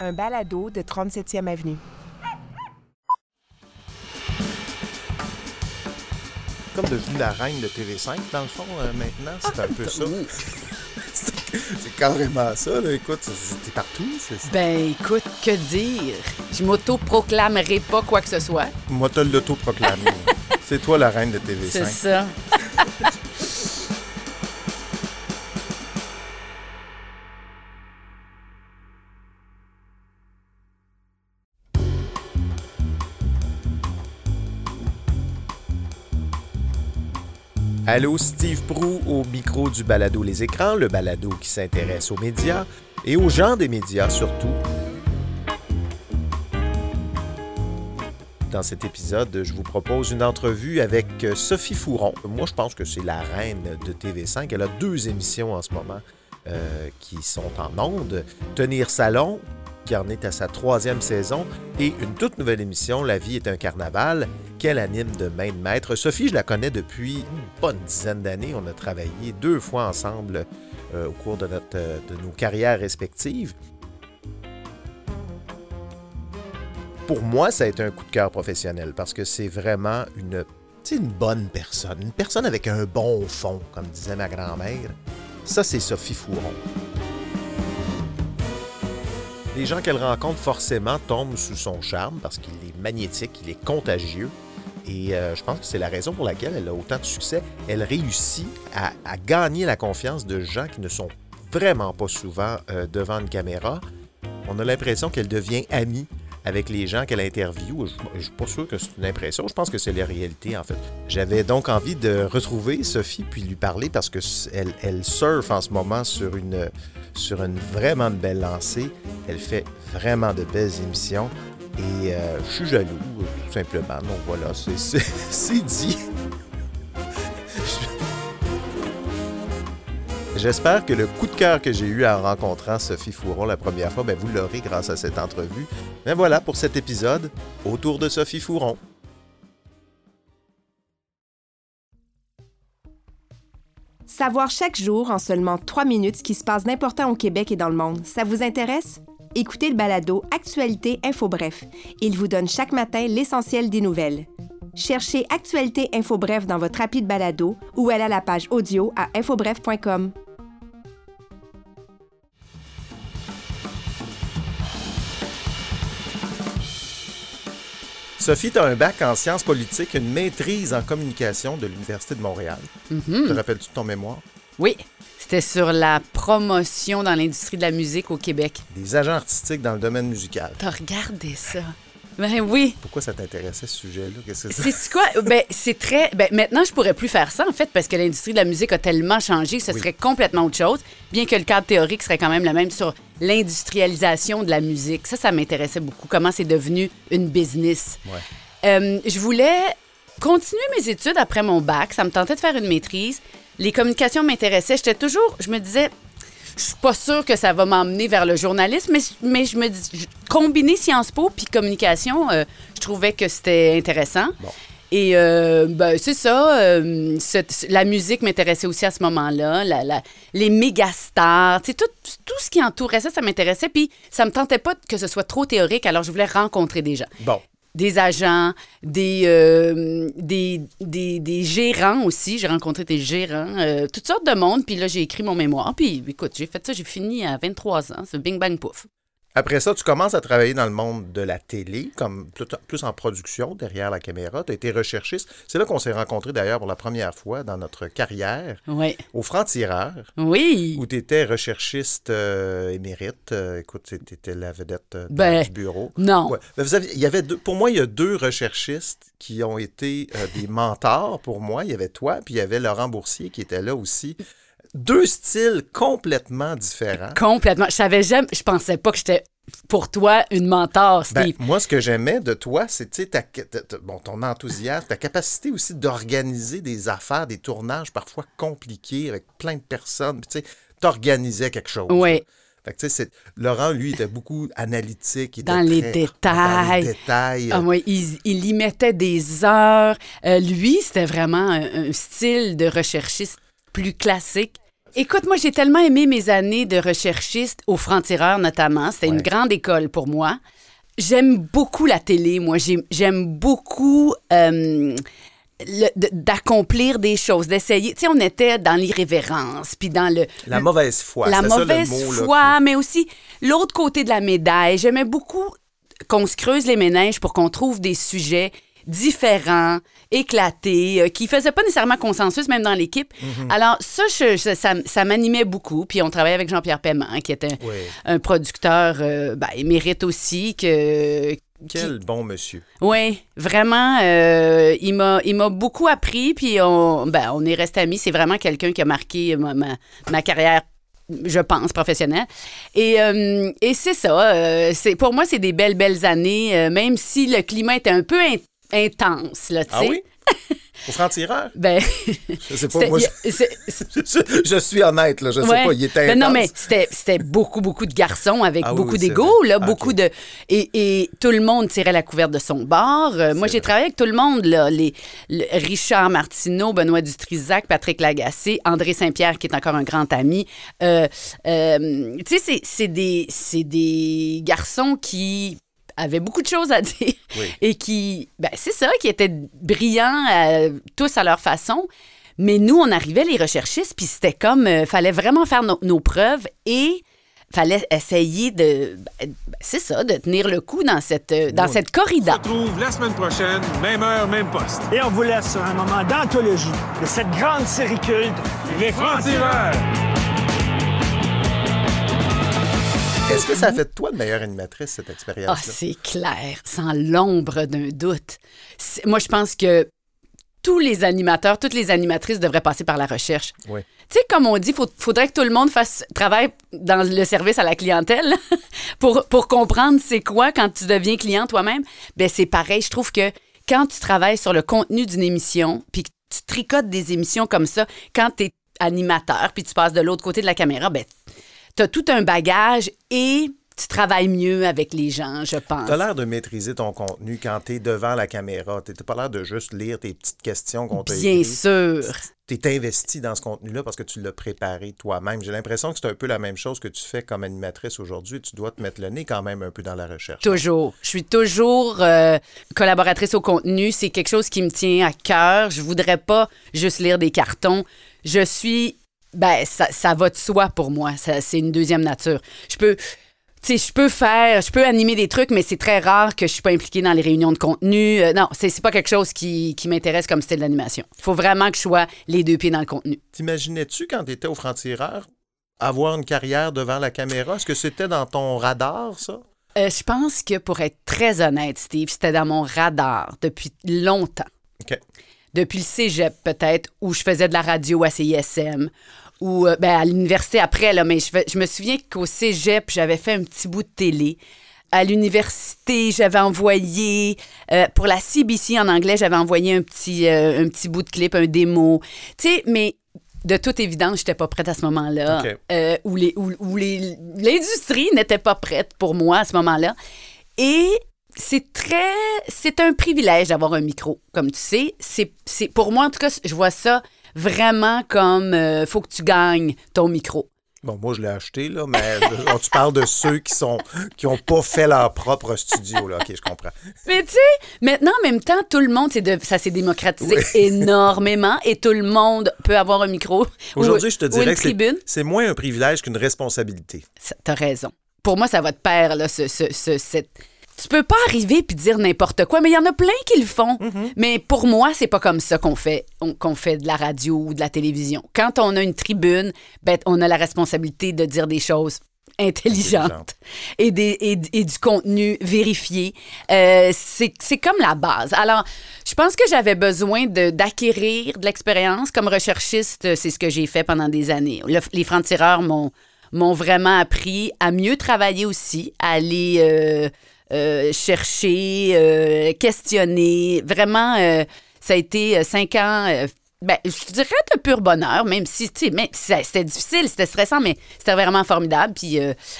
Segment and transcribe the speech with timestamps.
[0.00, 1.76] un balado de 37e Avenue.
[6.74, 10.04] Comme devenue la reine de TV5, dans le fond, euh, maintenant, c'est un peu ça.
[11.14, 12.92] c'est carrément ça, là.
[12.92, 13.20] Écoute,
[13.64, 14.04] t'es partout.
[14.20, 16.14] c'est- Ben écoute, que dire?
[16.52, 18.66] Je m'auto-proclamerai pas quoi que ce soit.
[18.90, 20.02] Moi, t'as l'auto-proclamé.
[20.66, 21.70] c'est toi la reine de TV5.
[21.70, 22.26] C'est ça.
[37.96, 42.66] Allô, Steve Prou au micro du balado Les Écrans, le balado qui s'intéresse aux médias
[43.06, 44.52] et aux gens des médias surtout.
[48.52, 52.12] Dans cet épisode, je vous propose une entrevue avec euh, Sophie Fouron.
[52.28, 54.46] Moi, je pense que c'est la reine de TV5.
[54.52, 56.02] Elle a deux émissions en ce moment
[56.48, 58.26] euh, qui sont en ondes.
[58.54, 59.40] Tenir Salon,
[59.86, 61.46] qui en est à sa troisième saison,
[61.80, 64.28] et une toute nouvelle émission, La vie est un carnaval,
[64.58, 65.94] qu'elle anime de main de maître.
[65.94, 68.54] Sophie, je la connais depuis une bonne dizaine d'années.
[68.54, 70.44] On a travaillé deux fois ensemble
[70.94, 73.54] euh, au cours euh, de nos carrières respectives.
[77.06, 80.44] Pour moi, ça a été un coup de cœur professionnel parce que c'est vraiment une,
[80.90, 84.90] une bonne personne, une personne avec un bon fond, comme disait ma grand-mère.
[85.44, 86.52] Ça, c'est Sophie Fouron.
[89.56, 93.64] Les gens qu'elle rencontre forcément tombent sous son charme parce qu'il est magnétique, il est
[93.64, 94.28] contagieux.
[94.86, 97.42] Et euh, je pense que c'est la raison pour laquelle elle a autant de succès.
[97.66, 101.08] Elle réussit à, gagner la confiance de gens qui ne sont
[101.50, 103.80] vraiment pas souvent euh, devant une caméra.
[104.46, 106.06] On a l'impression qu'elle devient amie
[106.44, 107.86] avec les gens qu'elle interviewe.
[108.12, 110.56] Je ne suis pas sûr que c'est une impression, je pense que c'est la réalité
[110.58, 110.76] en fait.
[111.08, 114.18] J'avais donc envie de retrouver Sophie puis lui parler parce que
[114.82, 116.70] elle surfe en ce moment sur une,
[117.16, 118.90] sur une vraiment belle lancée.
[119.28, 121.28] Elle fait vraiment de belles émissions
[121.78, 122.86] et euh, je suis jaloux,
[123.46, 123.98] tout simplement.
[124.00, 125.98] Donc voilà, c'est- dit.
[130.36, 133.90] J'espère que le coup de cœur que j'ai eu en rencontrant Sophie Fouron la première
[133.90, 135.66] fois, ben, vous l'aurez grâce à cette entrevue.
[136.04, 137.30] Mais voilà pour cet épisode
[137.64, 138.76] autour de Sophie Fouron.
[144.18, 147.56] Savoir chaque jour en seulement trois minutes ce qui se passe d'important au Québec et
[147.56, 149.02] dans le monde, ça vous intéresse?
[149.34, 151.64] Écoutez le balado Actualité Info Bref.
[152.00, 154.24] Il vous donne chaque matin l'essentiel des nouvelles.
[154.74, 159.08] Cherchez Actualité Info Bref dans votre appli balado ou allez à la page audio à
[159.14, 160.12] infobref.com.
[168.26, 172.20] Sophie, tu as un bac en sciences politiques, une maîtrise en communication de l'Université de
[172.20, 172.58] Montréal.
[172.88, 174.18] Te rappelles-tu de ton mémoire?
[174.58, 174.76] Oui,
[175.16, 178.62] c'était sur la promotion dans l'industrie de la musique au Québec.
[178.74, 180.50] Des agents artistiques dans le domaine musical.
[180.58, 181.60] T'as regardé ça?
[182.18, 182.74] Ben oui.
[182.80, 184.08] Pourquoi ça t'intéressait ce sujet-là?
[184.26, 184.70] Qu'est-ce que c'est?
[184.70, 185.04] C'est quoi?
[185.22, 186.10] Ben, c'est très.
[186.14, 188.72] Ben, maintenant, je pourrais plus faire ça, en fait, parce que l'industrie de la musique
[188.72, 189.78] a tellement changé ce Oui.
[189.80, 190.80] serait complètement autre chose,
[191.12, 195.06] bien que le cadre théorique serait quand même le même sur l'industrialisation de la musique.
[195.06, 196.08] Ça, ça m'intéressait beaucoup.
[196.08, 197.98] Comment c'est devenu une business.
[198.06, 198.18] Ouais.
[198.64, 199.60] Euh, je voulais
[200.20, 201.92] continuer mes études après mon bac.
[201.92, 203.20] Ça me tentait de faire une maîtrise.
[203.58, 204.76] Les communications m'intéressaient.
[204.76, 205.36] J'étais toujours.
[205.40, 205.90] Je me disais.
[206.56, 209.68] Je suis pas sûre que ça va m'emmener vers le journalisme, mais, mais je me
[209.68, 212.44] dis, combiner Sciences Po puis communication, euh,
[212.74, 214.28] je trouvais que c'était intéressant.
[214.40, 214.48] Bon.
[214.92, 216.58] Et euh, ben, c'est ça.
[216.60, 217.18] euh,
[217.68, 219.64] la musique m'intéressait aussi à ce moment-là.
[219.64, 220.02] La, la-
[220.32, 221.84] les méga stars, tu sais, tout,
[222.24, 223.68] tout ce qui entourait ça, ça m'intéressait.
[223.68, 226.94] Puis ça me tentait pas que ce soit trop théorique, alors je voulais rencontrer des
[226.96, 227.40] gens Bon,
[227.76, 232.38] des agents, des, euh, des, des, des gérants aussi.
[232.38, 234.64] J'ai rencontré des gérants, euh, toutes sortes de monde.
[234.66, 235.74] Puis là, j'ai écrit mon mémoire.
[235.76, 238.02] Puis écoute, j'ai fait ça, j'ai fini à 23 ans.
[238.04, 238.86] C'est bing bang pouf.
[239.38, 242.30] Après ça, tu commences à travailler dans le monde de la télé, comme
[242.66, 244.42] plus, en production, derrière la caméra.
[244.42, 245.28] Tu as été recherchiste.
[245.46, 248.96] C'est là qu'on s'est rencontrés d'ailleurs pour la première fois dans notre carrière, Oui.
[249.12, 250.76] au Franc-Tireur, Oui.
[250.78, 253.32] où tu étais recherchiste euh, émérite.
[253.32, 255.92] Euh, écoute, tu étais la vedette euh, Ben, du bureau.
[255.98, 256.30] Non.
[256.30, 256.38] Ouais.
[256.56, 260.08] Vous il y avait deux, pour moi, il y a deux recherchistes qui ont été
[260.34, 261.62] des mentors pour moi.
[261.64, 264.16] Il y avait toi, puis il y avait Laurent Boursier qui était là aussi.
[264.76, 267.12] Deux styles complètement différents.
[267.16, 267.66] Complètement.
[267.66, 269.24] Je savais jamais, je pensais pas que j'étais
[269.68, 271.36] pour toi une mentor, Ben, Steve.
[271.38, 275.74] moi, ce que j'aimais de toi, ta, ta- ta- bon, ton enthousiasme, ta capacité aussi
[275.74, 280.20] d'organiser des affaires, des tournages parfois compliqués avec plein de personnes.
[280.22, 280.44] Tu sais,
[280.80, 281.86] t'organisais quelque chose.
[281.90, 282.22] Oui.
[282.64, 285.36] Fait que, tu sais, c'est- Laurent, lui, était beaucoup analytique.
[285.36, 286.32] il était Dans les très- détails.
[286.32, 287.50] Dans les détails.
[287.52, 287.60] Ah,
[288.24, 289.96] il y mettait des heures.
[290.24, 293.38] Euh, lui, c'était vraiment un, un style de recherchiste
[293.72, 294.56] plus classique.
[294.98, 298.90] Écoute, moi, j'ai tellement aimé mes années de recherchiste au franc-tireur, notamment.
[298.90, 300.38] C'était une grande école pour moi.
[300.96, 302.56] J'aime beaucoup la télé, moi.
[302.56, 304.96] J'ai- J'aime beaucoup euh,
[306.12, 307.92] d'accomplir des choses, d'essayer.
[307.92, 310.26] Tu sais, on était dans l'irrévérence, puis dans le...
[310.46, 311.28] La mauvaise foi.
[311.28, 313.06] la ça le mauvaise là, foi, mais aussi
[313.42, 314.78] l'autre côté de la médaille.
[314.78, 315.44] J'aimais beaucoup
[316.08, 318.50] qu'on se creuse les méninges pour qu'on trouve des sujets
[318.86, 319.78] différents,
[320.10, 323.12] éclatés, euh, qui faisaient pas nécessairement consensus, même dans l'équipe.
[323.22, 323.50] Mhm.
[323.50, 325.84] Alors, ça, je- je- ça, ça m'animait beaucoup.
[325.86, 327.74] Puis on travaillait avec Jean-Pierre Paiement, qui était Oui.
[328.04, 331.34] un producteur euh, ben, émérite aussi, que,
[331.70, 332.62] Quel bon monsieur.
[332.82, 337.98] oui, vraiment, euh, il m'a beaucoup appris, puis on, ben, on est resté amis.
[337.98, 339.76] C'est vraiment quelqu'un qui a marqué ma, ma,
[340.10, 340.62] ma carrière,
[341.24, 342.26] je pense, professionnelle.
[342.74, 344.34] Et, euh, et c'est ça.
[344.34, 348.02] euh, c'est pour moi, c'est des belles, belles années, même si le climat était un
[348.02, 348.20] peu
[348.72, 349.76] intense, là, tu sais.
[349.80, 350.02] Ah oui?
[350.88, 351.50] Au franc-tireur?
[351.54, 351.80] Ben,
[352.50, 355.30] Je sais pas, moi, je, suis honnête, là.
[355.30, 355.64] Je sais Ouais.
[355.64, 359.08] pas, il était Ben non, mais c'était, beaucoup, beaucoup de garçons avec Ah beaucoup oui,
[359.10, 359.48] vrai.
[359.48, 360.10] là, Ah, beaucoup de...
[360.48, 363.14] Et, et tout le monde tirait la couverte de son bord.
[363.14, 364.92] Euh, moi, j'ai travaillé avec tout le monde, là, les,
[365.30, 370.46] le- Richard Martineau, Benoît Dutrisac, Patrick Lagacé, André Saint-Pierre, qui est encore un grand ami.
[370.82, 371.06] Euh,
[371.46, 375.58] euh, tu sais, c'est, c'est des, c'est des garçons qui
[375.96, 377.46] avaient beaucoup de choses à dire Oui.
[377.60, 381.86] et qui, ben, c'est ça, qui étaient brillants euh, tous à leur façon.
[382.38, 386.00] Mais nous, on arrivait, les recherchistes, puis c'était comme, euh, fallait vraiment faire no- nos
[386.00, 387.02] preuves et
[387.54, 391.70] fallait essayer de, ben, c'est ça, de tenir le coup dans cette, euh, dans Oui.
[391.72, 392.34] cette On se corrida.
[392.34, 394.82] retrouve la semaine prochaine, même heure, même poste.
[394.92, 396.66] Et on vous laisse sur un moment d'anthologie
[397.00, 398.34] de cette grande série culte,
[398.80, 399.72] Les francs-tireurs!
[403.30, 405.72] Est-ce que ça a fait de toi de meilleure animatrice, cette Ah, expérience-là?
[405.72, 408.38] c'est clair, sans l'ombre d'un doute.
[408.78, 409.88] C'est- Moi, je pense que
[410.62, 413.52] tous les animateurs, toutes les animatrices devraient passer par la recherche.
[413.68, 413.80] Oui.
[414.08, 417.24] Tu sais, comme on dit, il faudrait que tout le monde fasse travaille dans le
[417.24, 418.34] service à la clientèle
[419.00, 421.82] pour, pour comprendre c'est quoi quand tu deviens client toi-même.
[422.16, 423.30] Ben c'est pareil, je trouve que
[423.68, 427.66] quand tu travailles sur le contenu d'une émission, puis que tu tricotes des émissions comme
[427.66, 431.04] ça, quand tu es animateur, puis tu passes de l'autre côté de la caméra, ben
[431.76, 435.86] tu as tout un bagage et tu travailles mieux avec les gens, je pense.
[435.86, 438.80] Tu as l'air de maîtriser ton contenu quand tu es devant la caméra.
[438.80, 442.02] Tu n'as pas l'air de juste lire tes petites questions qu'on t'a Bien sûr.
[442.46, 445.42] Tu es investi dans ce contenu-là parce que tu l'as préparé toi-même.
[445.42, 448.40] J'ai l'impression que c'est un peu la même chose que tu fais comme animatrice aujourd'hui.
[448.40, 450.42] Tu dois te mettre le nez quand même un peu dans la recherche.
[450.42, 450.94] Toujours.
[451.02, 452.38] Je suis toujours euh,
[452.74, 453.92] collaboratrice au contenu.
[453.92, 455.70] C'est quelque chose qui me tient à cœur.
[455.70, 457.84] Je voudrais pas juste lire des cartons.
[458.24, 458.96] Je suis.
[459.36, 461.12] Ben, ça, ça va de soi pour moi.
[461.16, 462.40] C'est une deuxième nature.
[462.68, 462.96] Je peux.
[463.68, 466.62] Je peux faire, je peux animer des trucs, mais c'est très rare que je suis
[466.62, 468.20] pas impliquée dans les réunions de contenu.
[468.22, 471.04] Euh, non, c'est c'est pas quelque chose qui, qui m'intéresse comme style d'animation.
[471.18, 473.18] Il faut vraiment que je sois les deux pieds dans le contenu.
[473.32, 475.26] T'imaginais-tu, quand tu étais au franc-tireur,
[475.80, 477.56] avoir une carrière devant la caméra?
[477.56, 479.40] Est-ce que c'était dans ton radar, ça?
[479.76, 484.44] Euh, je pense que pour être très honnête, Steve, c'était dans mon radar depuis longtemps.
[484.80, 484.98] OK.
[485.54, 488.90] Depuis le cégep, peut-être, où je faisais de la radio à CISM,
[489.40, 493.16] ou euh, ben, à l'université après, là, mais je, je me souviens qu'au cégep, j'avais
[493.16, 494.38] fait un petit bout de télé.
[494.92, 497.36] À l'université, j'avais envoyé,
[497.72, 501.10] euh, pour la CBC en anglais, j'avais envoyé un petit, euh, un petit bout de
[501.10, 502.00] clip, un démo.
[502.38, 502.96] Tu sais, mais
[503.44, 505.40] de toute évidence, j'étais pas prête à ce moment-là.
[505.40, 505.58] OK.
[505.72, 509.94] Euh, où les, où, où les, l'industrie n'était pas prête pour moi à ce moment-là.
[510.56, 510.88] Et
[511.36, 512.12] c'est très.
[512.48, 514.94] C'est un privilège d'avoir un micro, comme tu sais.
[514.98, 517.02] C'est, c'est, pour moi, en tout cas, je vois ça
[517.36, 520.48] vraiment comme euh, faut que tu gagnes ton micro.
[520.82, 521.98] Bon, moi, je l'ai acheté, là, mais
[522.54, 523.78] on- tu parles de ceux qui sont
[524.16, 526.18] qui ont pas fait leur propre studio, là.
[526.18, 526.68] OK, je comprends.
[527.08, 531.58] Mais tu sais, maintenant, en même temps, tout le monde, de, ça s'est démocratisé énormément
[531.64, 533.44] et tout le monde peut avoir un micro.
[533.44, 534.60] ou- Aujourd'hui, je te dirais que
[535.06, 537.04] c'est- moins un privilège qu'une responsabilité.
[537.42, 537.90] T'as raison.
[538.22, 540.30] Pour moi, ça va de pair, là, ce, ce- ce- cette...
[540.80, 543.40] Tu peux pas arriver puis dire n'importe quoi, mais il y en a plein qui
[543.40, 543.78] le font.
[544.16, 547.36] Mais pour moi, c'est pas comme ça qu'on fait, on- qu'on fait de la radio
[547.48, 548.22] ou de la télévision.
[548.34, 549.52] Quand on a une tribune,
[549.82, 552.00] ben, on a la responsabilité de dire des choses
[552.38, 553.34] intelligentes
[553.78, 556.12] et, des, et, et du contenu vérifié.
[556.50, 558.32] Euh, c'est c'est comme la base.
[558.34, 558.64] Alors,
[559.08, 563.14] je pense que j'avais besoin de- d'acquérir de l'expérience comme recherchiste.
[563.16, 564.62] C'est ce que j'ai fait pendant des années.
[564.66, 565.90] Le- les francs-tireurs m'ont
[566.32, 570.08] m'ont vraiment appris à mieux travailler aussi, à aller euh,
[570.52, 573.62] euh, chercher, euh, questionner.
[573.64, 574.44] Vraiment, euh,
[574.80, 576.26] ça a été cinq ans.
[576.62, 580.76] ben, je dirais de pur bonheur, même si, tu sais, c'était difficile, c'était stressant, mais
[580.98, 581.94] c'était vraiment formidable.
[581.94, 582.18] Puis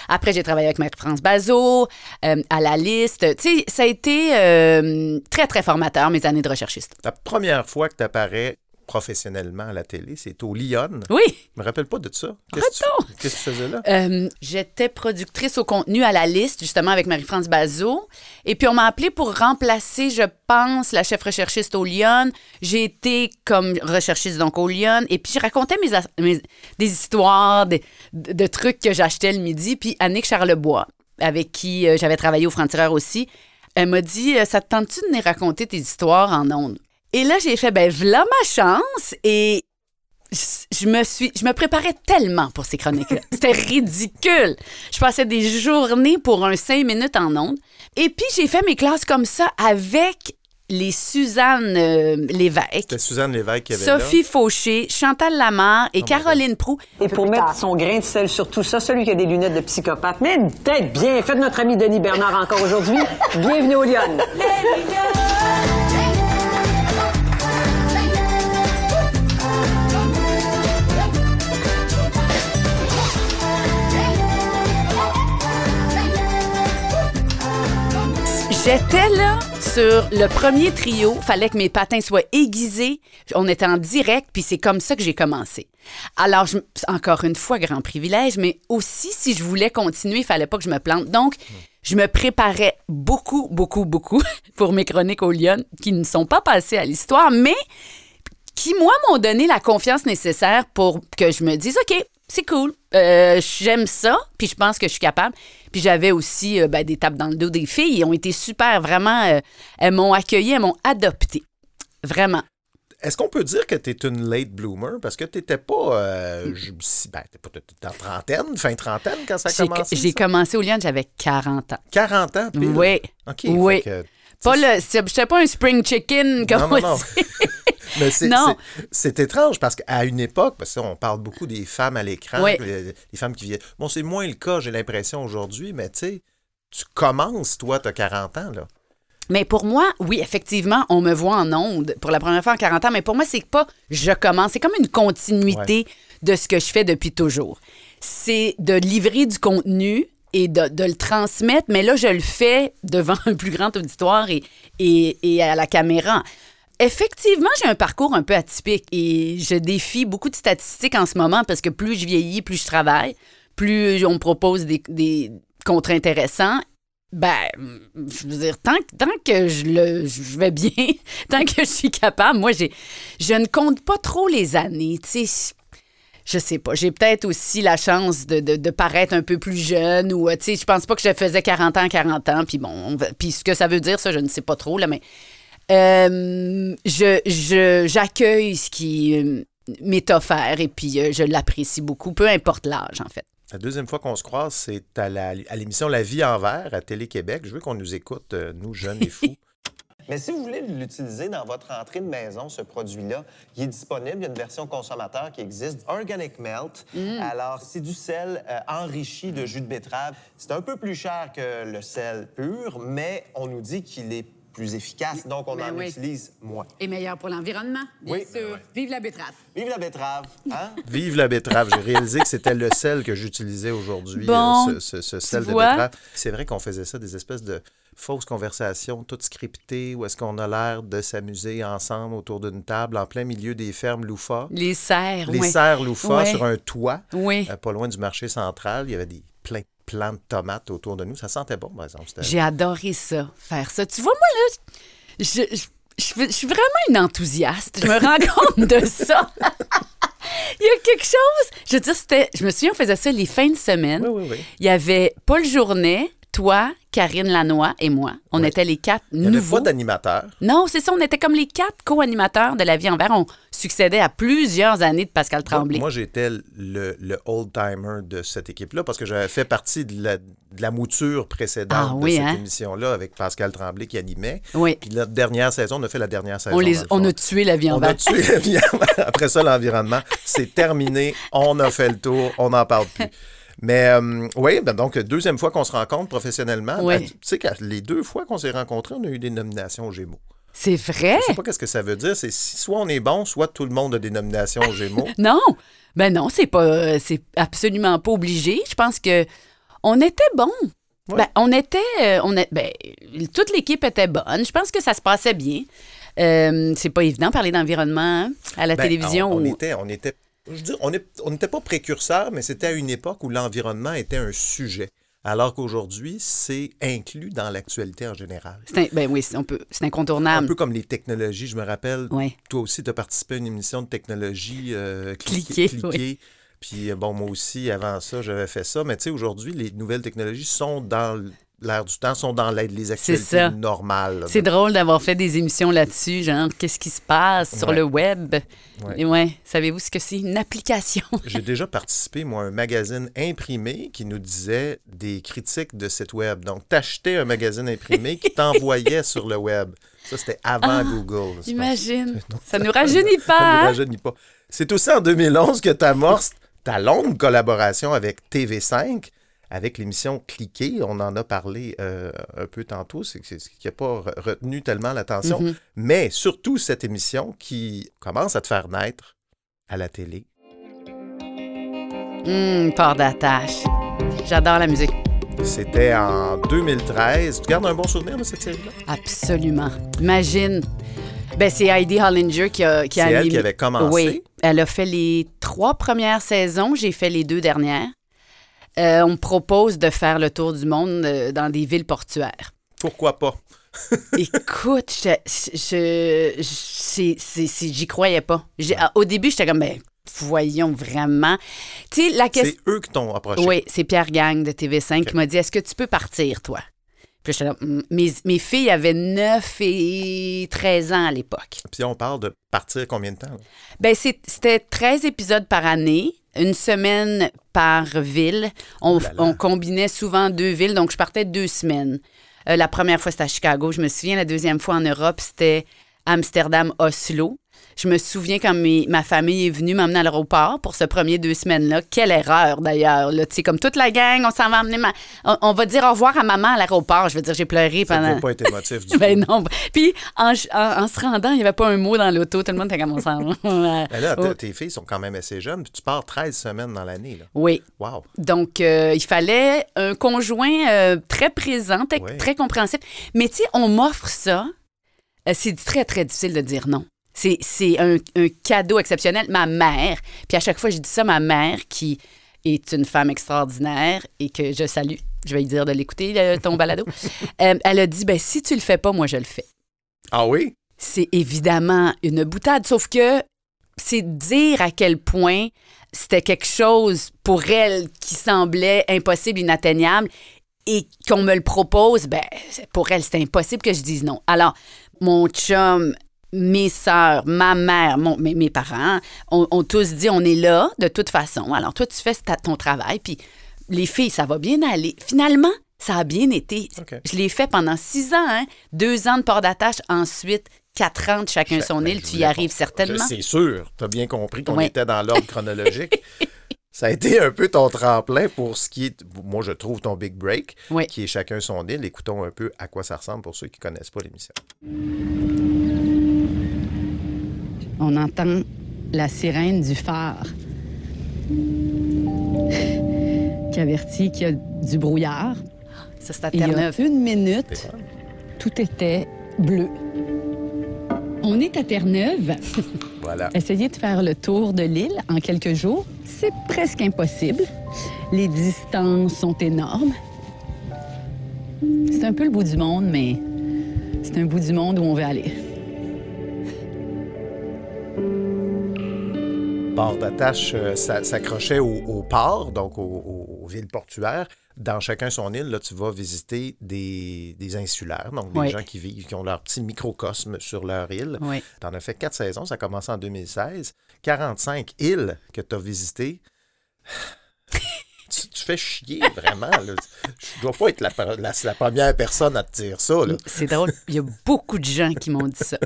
[0.08, 1.88] après, j'ai travaillé avec Marie-France Bazot,
[2.22, 3.36] à la liste.
[3.36, 4.30] Tu sais, ça a été
[5.30, 6.96] très, très formateur, mes années de recherchiste.
[7.04, 10.16] La première fois que tu apparais professionnellement à la télé.
[10.16, 11.00] C'est au Lyon.
[11.10, 11.22] Oui.
[11.54, 12.34] Je me rappelle pas de ça.
[12.52, 12.74] Qu'est-ce que
[13.06, 13.82] tu- qu'est-ce que tu faisais là?
[13.88, 18.08] Euh, J'étais productrice au contenu à la liste, justement, avec Marie-France Bazot.
[18.44, 22.30] Et puis, on m'a appelé pour remplacer, je pense, la chef recherchiste au Lyon.
[22.62, 25.04] J'ai été comme recherchiste, donc, au Lyon.
[25.08, 25.76] Et puis, je racontais
[26.18, 26.40] mes,
[26.78, 29.76] des histoires, des- de, de trucs que j'achetais le midi.
[29.76, 30.86] Puis, Annick Charlebois,
[31.20, 33.28] avec qui euh, j'avais travaillé au Franc-Tireur aussi,
[33.74, 36.78] elle m'a dit euh, Ça te tente-tu de venir raconter tes histoires en ondes
[37.12, 39.14] Et là, j'ai fait Ben, voilà ma chance.
[39.24, 39.64] Et
[40.32, 44.56] je me suis je me préparais tellement pour ces chroniques là c'était ridicule
[44.92, 47.56] je passais des journées pour un cinq minutes en ondes
[47.94, 50.34] et puis j'ai fait mes classes comme ça avec
[50.68, 54.00] les Suzanne euh, Lévesque C'était Suzanne Lévesque qui avait là.
[54.00, 56.76] Sophie Fauché, Chantal Lamar et Caroline Prou.
[57.00, 59.54] Et pour mettre son grain de sel sur tout ça, celui qui a des lunettes
[59.54, 62.98] de psychopathe, mais une tête bien faite, notre ami Denis Bernard encore aujourd'hui.
[63.36, 64.18] Bienvenue au Lyon.
[78.66, 81.14] J'étais là sur le premier trio.
[81.20, 83.00] Fallait que mes patins soient aiguisés.
[83.36, 85.68] On était en direct, puis c'est comme ça que j'ai commencé.
[86.16, 86.48] Alors,
[86.88, 90.64] encore une fois, grand privilège, mais aussi, si je voulais continuer, il fallait pas que
[90.64, 91.04] je me plante.
[91.04, 91.36] Donc,
[91.84, 94.20] je me préparais beaucoup, beaucoup, beaucoup
[94.56, 97.54] pour mes chroniques au Lyon, qui ne sont pas passées à l'histoire, mais
[98.56, 102.72] qui, moi, m'ont donné la confiance nécessaire pour que je me dise, OK, c'est cool,
[102.94, 105.34] euh, j'aime ça, puis je pense que je suis capable.
[105.72, 107.98] Puis j'avais aussi euh, ben, des tapes dans le dos des filles.
[107.98, 109.24] Ils ont été super, vraiment.
[109.24, 109.40] euh,
[109.78, 111.42] elles m'ont accueilli, elles m'ont adopté.
[112.04, 112.42] Vraiment.
[113.02, 114.98] Est-ce qu'on peut dire que tu es une late bloomer?
[115.02, 117.50] Parce que tu n'étais pas, je- si- ben, t'es pas
[117.88, 119.96] en trentaine, fin trentaine quand ça a J'ai commencé?
[119.96, 120.14] j'ai ça?
[120.24, 121.78] commencé au Lyon, j'avais 40 ans.
[121.90, 122.68] 40 ans, pile?
[122.74, 123.00] Oui.
[123.28, 123.40] OK.
[123.48, 123.82] Oui.
[124.42, 124.80] Pas le.
[124.80, 126.96] J'étais pas un spring chicken, comme Non, non, on non.
[126.96, 127.02] dit.
[128.00, 128.56] Mais c'est, Non.
[128.76, 132.42] c'est- c'est étrange parce qu'à une époque, parce qu'on parle beaucoup des femmes à l'écran,
[132.42, 132.52] Oui.
[132.60, 133.60] les, les femmes qui viennent.
[133.78, 136.22] Bon, c'est moins le cas, j'ai l'impression, aujourd'hui, mais tu sais,
[136.70, 138.66] tu commences, toi, tu as 40 ans, là.
[139.28, 142.56] Mais pour moi, oui, effectivement, on me voit en onde pour la première fois en
[142.56, 144.52] 40 ans, mais pour moi, c'est pas je commence.
[144.52, 145.84] C'est comme une continuité
[146.22, 147.60] de ce que je fais depuis toujours.
[148.00, 152.72] C'est de livrer du contenu et de, de le transmettre, mais là, je le fais
[152.84, 154.44] devant un plus grand auditoire et,
[154.78, 156.22] et, et à la caméra.
[156.78, 161.16] Effectivement, j'ai un parcours un peu atypique et je défie beaucoup de statistiques en ce
[161.16, 163.16] moment parce que plus je vieillis, plus je travaille,
[163.56, 165.32] plus on me propose des, des
[165.64, 166.60] contrats intéressants
[167.12, 167.30] ben,
[167.94, 168.74] je veux dire, tant,
[169.24, 170.70] que- je, vais bien,
[171.30, 172.72] tant que je suis capable, moi, j'ai,
[173.20, 175.54] je ne compte pas trop les années, tu sais.
[176.24, 176.74] Je sais pas.
[176.74, 180.44] J'ai peut-être aussi la chance de, de- paraître un peu plus jeune ou, euh, tu
[180.44, 183.44] sais, je pense pas que je faisais 40 ans, 40 ans, puis bon, puis ce
[183.44, 185.00] que ça veut dire, ça, je ne sais pas trop, là, mais
[185.70, 189.44] euh, je, je- j'accueille ce qui euh,
[189.80, 193.24] m'est offert et puis euh, je l'apprécie beaucoup, peu importe l'âge, en fait.
[193.52, 196.68] La deuxième fois qu'on se croise, c'est à, la- à l'émission La vie en vert
[196.72, 197.42] à Télé-Québec.
[197.44, 199.36] Je veux qu'on nous écoute, nous, jeunes et fous.
[200.08, 203.24] Mais si vous voulez l'utiliser dans votre entrée de maison, ce produit-là,
[203.56, 204.18] il est disponible.
[204.18, 206.86] Il y a une version consommateur qui existe, Organic Melt.
[207.20, 210.14] Alors, c'est du sel euh, enrichi de jus de betterave.
[210.36, 214.26] C'est un peu plus cher que le sel pur, mais on nous dit qu'il est
[214.56, 215.88] plus efficace, donc on Ben en oui.
[215.90, 216.64] utilise moins.
[216.80, 218.24] Et meilleur pour l'environnement, bien Oui.
[218.30, 218.58] sûr.
[218.74, 219.34] Vive la betterave.
[219.54, 220.24] Vive la betterave!
[220.50, 220.70] Hein?
[220.88, 221.68] Vive la betterave.
[221.74, 225.44] J'ai réalisé que c'était le sel que j'utilisais aujourd'hui, Bon, euh, ce, ce- ce sel
[225.44, 225.66] de vois?
[225.66, 225.90] betterave.
[226.14, 227.62] C'est vrai qu'on faisait ça, des espèces de
[227.94, 232.96] fausses conversations, toutes scriptées, où est-ce qu'on a l'air de s'amuser ensemble autour d'une table
[232.96, 234.48] en plein milieu des fermes loufa.
[234.50, 235.50] Les serres, Les oui.
[235.50, 237.46] serres loufa sur un toit, Oui.
[237.50, 238.86] euh, pas loin du marché central.
[238.88, 241.16] Il y avait des plein plants de tomates autour de nous.
[241.16, 242.04] Ça sentait bon, par exemple.
[242.18, 243.86] J'ai adoré ça, faire ça.
[243.86, 244.74] Tu vois, moi, là,
[245.20, 245.56] je, je,
[245.98, 247.80] je- je suis vraiment une enthousiaste.
[247.82, 248.18] Je me rends
[248.56, 249.30] compte de ça.
[250.60, 251.60] Il y a quelque chose.
[251.68, 252.28] Je veux dire, c'était.
[252.34, 254.04] Je me souviens, on faisait ça les fins de semaine.
[254.06, 254.44] Oui, oui, oui.
[254.58, 258.12] Il y avait Paul Journet, toi, Karine Lanois et moi.
[258.30, 258.48] On Ouais.
[258.48, 259.56] était les quatre Il avait nouveaux.
[259.56, 260.24] pas d'animateur.
[260.42, 260.92] Non, c'est ça.
[260.94, 263.08] On était comme les quatre co-animateurs de La Vie en Vert.
[263.10, 265.78] On succédait à plusieurs années de Pascal Tremblay.
[265.78, 270.18] Moi, j'étais le, le old-timer de cette équipe-là parce que j'avais fait partie de la,
[270.18, 270.22] de
[270.60, 272.34] la mouture précédente Ah de cette hein?
[272.36, 274.42] émission-là avec Pascal Tremblay qui animait.
[274.52, 274.76] Oui.
[274.78, 276.56] Puis la dernière saison, on a fait la dernière saison.
[276.56, 277.96] on, les, a tué La Vie en On a Vert.
[277.96, 281.14] tué la vie en- Après ça, l'environnement, c'est terminé.
[281.32, 282.30] On a fait le tour.
[282.36, 283.06] On n'en parle plus.
[283.62, 286.76] Mais euh, oui, ben donc, deuxième fois qu'on se rencontre professionnellement.
[286.82, 286.98] Oui.
[286.98, 289.86] Ben, tu sais que les deux fois qu'on s'est rencontrés, on a eu des nominations
[289.86, 290.20] aux Gémeaux.
[290.52, 291.18] C'est vrai?
[291.20, 292.16] Je sais pas qu'est-ce que ça veut dire.
[292.16, 295.08] C'est si soit on est bon, soit tout le monde a des nominations aux Gémeaux.
[295.18, 295.40] Non,
[295.96, 298.60] ben non, c'est pas, c'est absolument pas obligé.
[298.68, 299.24] Je pense que
[299.82, 300.50] on était bon.
[301.08, 301.18] Ouais.
[301.18, 302.70] Ben, on était, euh, on ben,
[303.32, 304.44] toute l'équipe était bonne.
[304.44, 305.62] Je pense que ça se passait bien.
[306.18, 309.30] Euh, c'est pas évident de parler d'environnement hein, à la Ben, télévision.
[309.32, 310.14] On, on était, on était,
[310.50, 314.32] je dis, on n'était pas précurseur, mais c'était à une époque où l'environnement était un
[314.32, 314.88] sujet.
[315.24, 318.60] Alors qu'aujourd'hui, c'est inclus dans l'actualité en général.
[318.72, 320.46] C'est ben oui, c'est- on peut- c'est Un incontournable.
[320.46, 322.36] peu comme les technologies, je me rappelle, Ouais.
[322.48, 325.88] toi aussi, tu as participé à une émission de technologie euh, Cliquer, cliquer.
[325.88, 326.18] cliquer.
[326.60, 328.84] Puis, euh, bon, moi aussi, avant ça, j'avais fait ça.
[328.84, 331.20] Mais tu sais, aujourd'hui, les nouvelles technologies sont dans
[331.62, 334.24] l'air du temps, sont dans l'aide les actualités normales.
[334.28, 338.34] C'est drôle d'avoir fait des émissions là-dessus, genre qu'est-ce qui se passe sur le web?
[338.84, 338.94] Ouais.
[338.98, 340.18] Et ouais, savez-vous ce que c'est?
[340.18, 345.74] Une application J'ai déjà participé, moi, à un magazine imprimé qui nous disait des critiques
[345.76, 346.44] de site web.
[346.44, 349.70] Donc, t'achetais un magazine imprimé qui t'envoyait sur le web.
[350.04, 351.38] Ça, c'était avant Google.
[351.42, 353.38] c'est pas- Imagine, Donc, ça nous rajeunit Ça ne pas.
[353.40, 353.62] hein?
[353.66, 354.14] rajeunit pas.
[354.50, 356.30] C'est aussi en 2011 que tu amorces
[356.62, 359.08] ta longue collaboration avec TV5,
[359.50, 360.78] avec l'émission Cliquer.
[360.82, 364.62] On en a parlé euh, un peu tantôt, c'est ce qui n'a pas re- retenu
[364.62, 365.40] tellement l'attention.
[365.40, 365.54] Mhm.
[365.76, 369.16] Mais surtout cette émission qui commence à te faire naître
[369.68, 370.26] à la télé.
[372.26, 373.62] Hum, port d'attache.
[374.26, 374.90] J'adore la musique.
[375.44, 377.42] C'était en 2013.
[377.42, 378.72] Tu gardes un bon souvenir de cette série-là?
[378.88, 379.70] Absolument.
[380.00, 380.60] Imagine.
[381.38, 383.92] Ben, c'est Heidi Hollinger qui a, qui a C'est elle qui avait commencé.
[383.92, 384.22] Oui.
[384.42, 386.74] Elle a fait les trois premières saisons.
[386.74, 387.88] J'ai fait les deux dernières.
[388.78, 392.52] Euh, on me propose de faire le tour du monde euh, dans des villes portuaires.
[392.80, 393.34] Pourquoi pas?
[394.18, 396.34] Écoute, je,
[397.66, 398.46] j'y croyais pas.
[398.94, 399.78] Au début, j'étais comme, ben,
[400.20, 401.36] voyons vraiment.
[401.90, 402.54] Tu sais, la question.
[402.64, 403.44] C'est eux qui t'ont approché.
[403.46, 406.60] Oui, c'est Pierre Gang de TV5 qui m'a dit Est-ce que tu peux partir, toi?
[407.22, 407.82] Puis j'étais là, Hmm.
[407.90, 411.60] mes, mes filles avaient 9 et 13 ans à l'époque.
[411.72, 413.26] Puis on parle de partir combien de temps?
[413.30, 413.36] là?
[413.80, 418.50] Ben, c'est- c'était 13 épisodes par année, une semaine par ville.
[418.82, 419.00] On,
[419.34, 421.98] combinait souvent deux villes, donc je partais deux semaines.
[422.48, 423.72] Euh, la première fois, c'était à Chicago.
[423.72, 425.66] Je me souviens, la deuxième fois en Europe, c'était
[426.06, 427.38] Amsterdam-Oslo.
[427.76, 431.18] Je me souviens quand mes- ma famille est venue m'emmener à l'aéroport pour ce premier
[431.18, 431.82] deux semaines-là.
[431.82, 433.12] Quelle erreur, d'ailleurs.
[433.12, 433.26] là.
[433.26, 434.92] Tu sais, comme toute la gang, on s'en va emmener ma...
[435.24, 437.10] On, on va dire au revoir à maman à l'aéroport.
[437.10, 438.14] Je veux dire, j'ai pleuré Ça pendant...
[438.14, 439.44] peut pas être émotif du Ben non.
[439.74, 442.42] Puis en, en- en se rendant, il n'y avait pas un mot dans l'auto.
[442.42, 443.34] Tout le monde était comme on s'en va.
[443.44, 446.84] Mais là, tes filles sont quand même assez jeunes, puis tu pars 13 semaines dans
[446.84, 447.16] l'année.
[447.20, 447.26] là.
[447.34, 447.60] Oui.
[447.78, 448.04] Wow!
[448.16, 452.16] Donc, euh, il fallait un conjoint euh, très présent, très, Ouais.
[452.16, 452.80] très compréhensif.
[453.14, 454.46] Mais tu sais, on m'offre ça.
[455.28, 456.84] Euh, c'est très, très difficile de dire non.
[457.16, 459.26] C'est c'est un, un cadeau exceptionnel.
[459.28, 459.98] Ma mère,
[460.28, 461.98] puis à chaque fois, je dis ça, ma mère, qui
[462.44, 466.36] est une femme extraordinaire et que je salue, je vais lui dire de l'écouter, euh,
[466.36, 466.84] ton balado,
[467.42, 469.46] euh, elle a dit, ben si tu le fais pas, moi, je le fais.
[470.12, 470.54] Ah oui?
[470.78, 473.22] c'est évidemment une boutade, sauf que
[473.76, 475.48] c'est dire à quel point
[475.92, 480.08] c'était quelque chose pour elle qui semblait impossible, inatteignable,
[480.66, 482.24] et qu'on me le propose, ben,
[482.72, 484.20] pour elle, c'était impossible que je dise non.
[484.26, 484.54] Alors,
[485.00, 485.94] mon chum,
[486.36, 490.88] mes sœurs, ma mère, mon- mes, mes parents, ont, tous dit on est là de
[490.88, 491.52] toute façon.
[491.54, 493.18] Alors, toi, tu fais ta- ton travail, puis
[493.68, 494.94] les filles, ça va bien aller.
[495.06, 496.68] Finalement, ça a bien été.
[497.04, 498.44] Je l'ai fait pendant six ans, hein?
[498.72, 502.02] deux ans de port d'attache, ensuite quatre ans de chacun son Ben, île.
[502.02, 503.04] Tu y arrives certainement.
[503.08, 503.70] C'est sûr.
[503.78, 504.66] Tu as bien compris qu'on Oui.
[504.66, 506.00] était dans l'ordre chronologique.
[506.78, 509.96] Ça a été un peu ton tremplin pour ce qui est, moi je trouve, ton
[509.96, 510.86] big break, Oui.
[510.86, 511.82] qui est chacun son île.
[511.86, 514.34] Écoutons un peu à quoi ça ressemble pour ceux qui ne connaissent pas l'émission.
[517.80, 518.42] On entend
[518.92, 520.22] la sirène du phare
[523.54, 525.34] qui avertit qu'il y a du brouillard.
[525.98, 526.78] Ça, c'est à Il y a Terre-Neuve.
[526.78, 527.70] une minute,
[528.38, 529.08] tout était
[529.38, 529.68] bleu.
[531.28, 532.34] On est à Terre-Neuve.
[533.02, 533.28] Voilà.
[533.34, 537.44] Essayer de faire le tour de l'île en quelques jours, c'est presque impossible.
[538.12, 539.92] Les distances sont énormes.
[541.92, 543.16] C'est un peu le bout du monde, mais
[544.02, 545.32] c'est un bout du monde où on veut aller.
[549.76, 554.26] Port d'attache euh, s'a- s'accrochait au, au port, donc au- au- aux villes portuaires.
[554.56, 558.50] Dans chacun son île, là, tu vas visiter des, des insulaires, donc des Oui.
[558.50, 561.18] gens qui vivent, qui ont leur petit microcosme sur leur île.
[561.20, 561.42] Oui.
[561.60, 563.74] Tu en as fait quatre saisons, ça a commencé en 2016.
[564.02, 566.20] 45 îles que tu as visitées.
[568.10, 569.50] tu, tu fais chier, vraiment.
[569.50, 569.74] là.
[570.18, 572.94] Je dois pas être la, per- la- la première personne à te dire ça.
[573.26, 573.72] C'est drôle.
[573.88, 575.58] Il y a beaucoup de gens qui m'ont dit ça.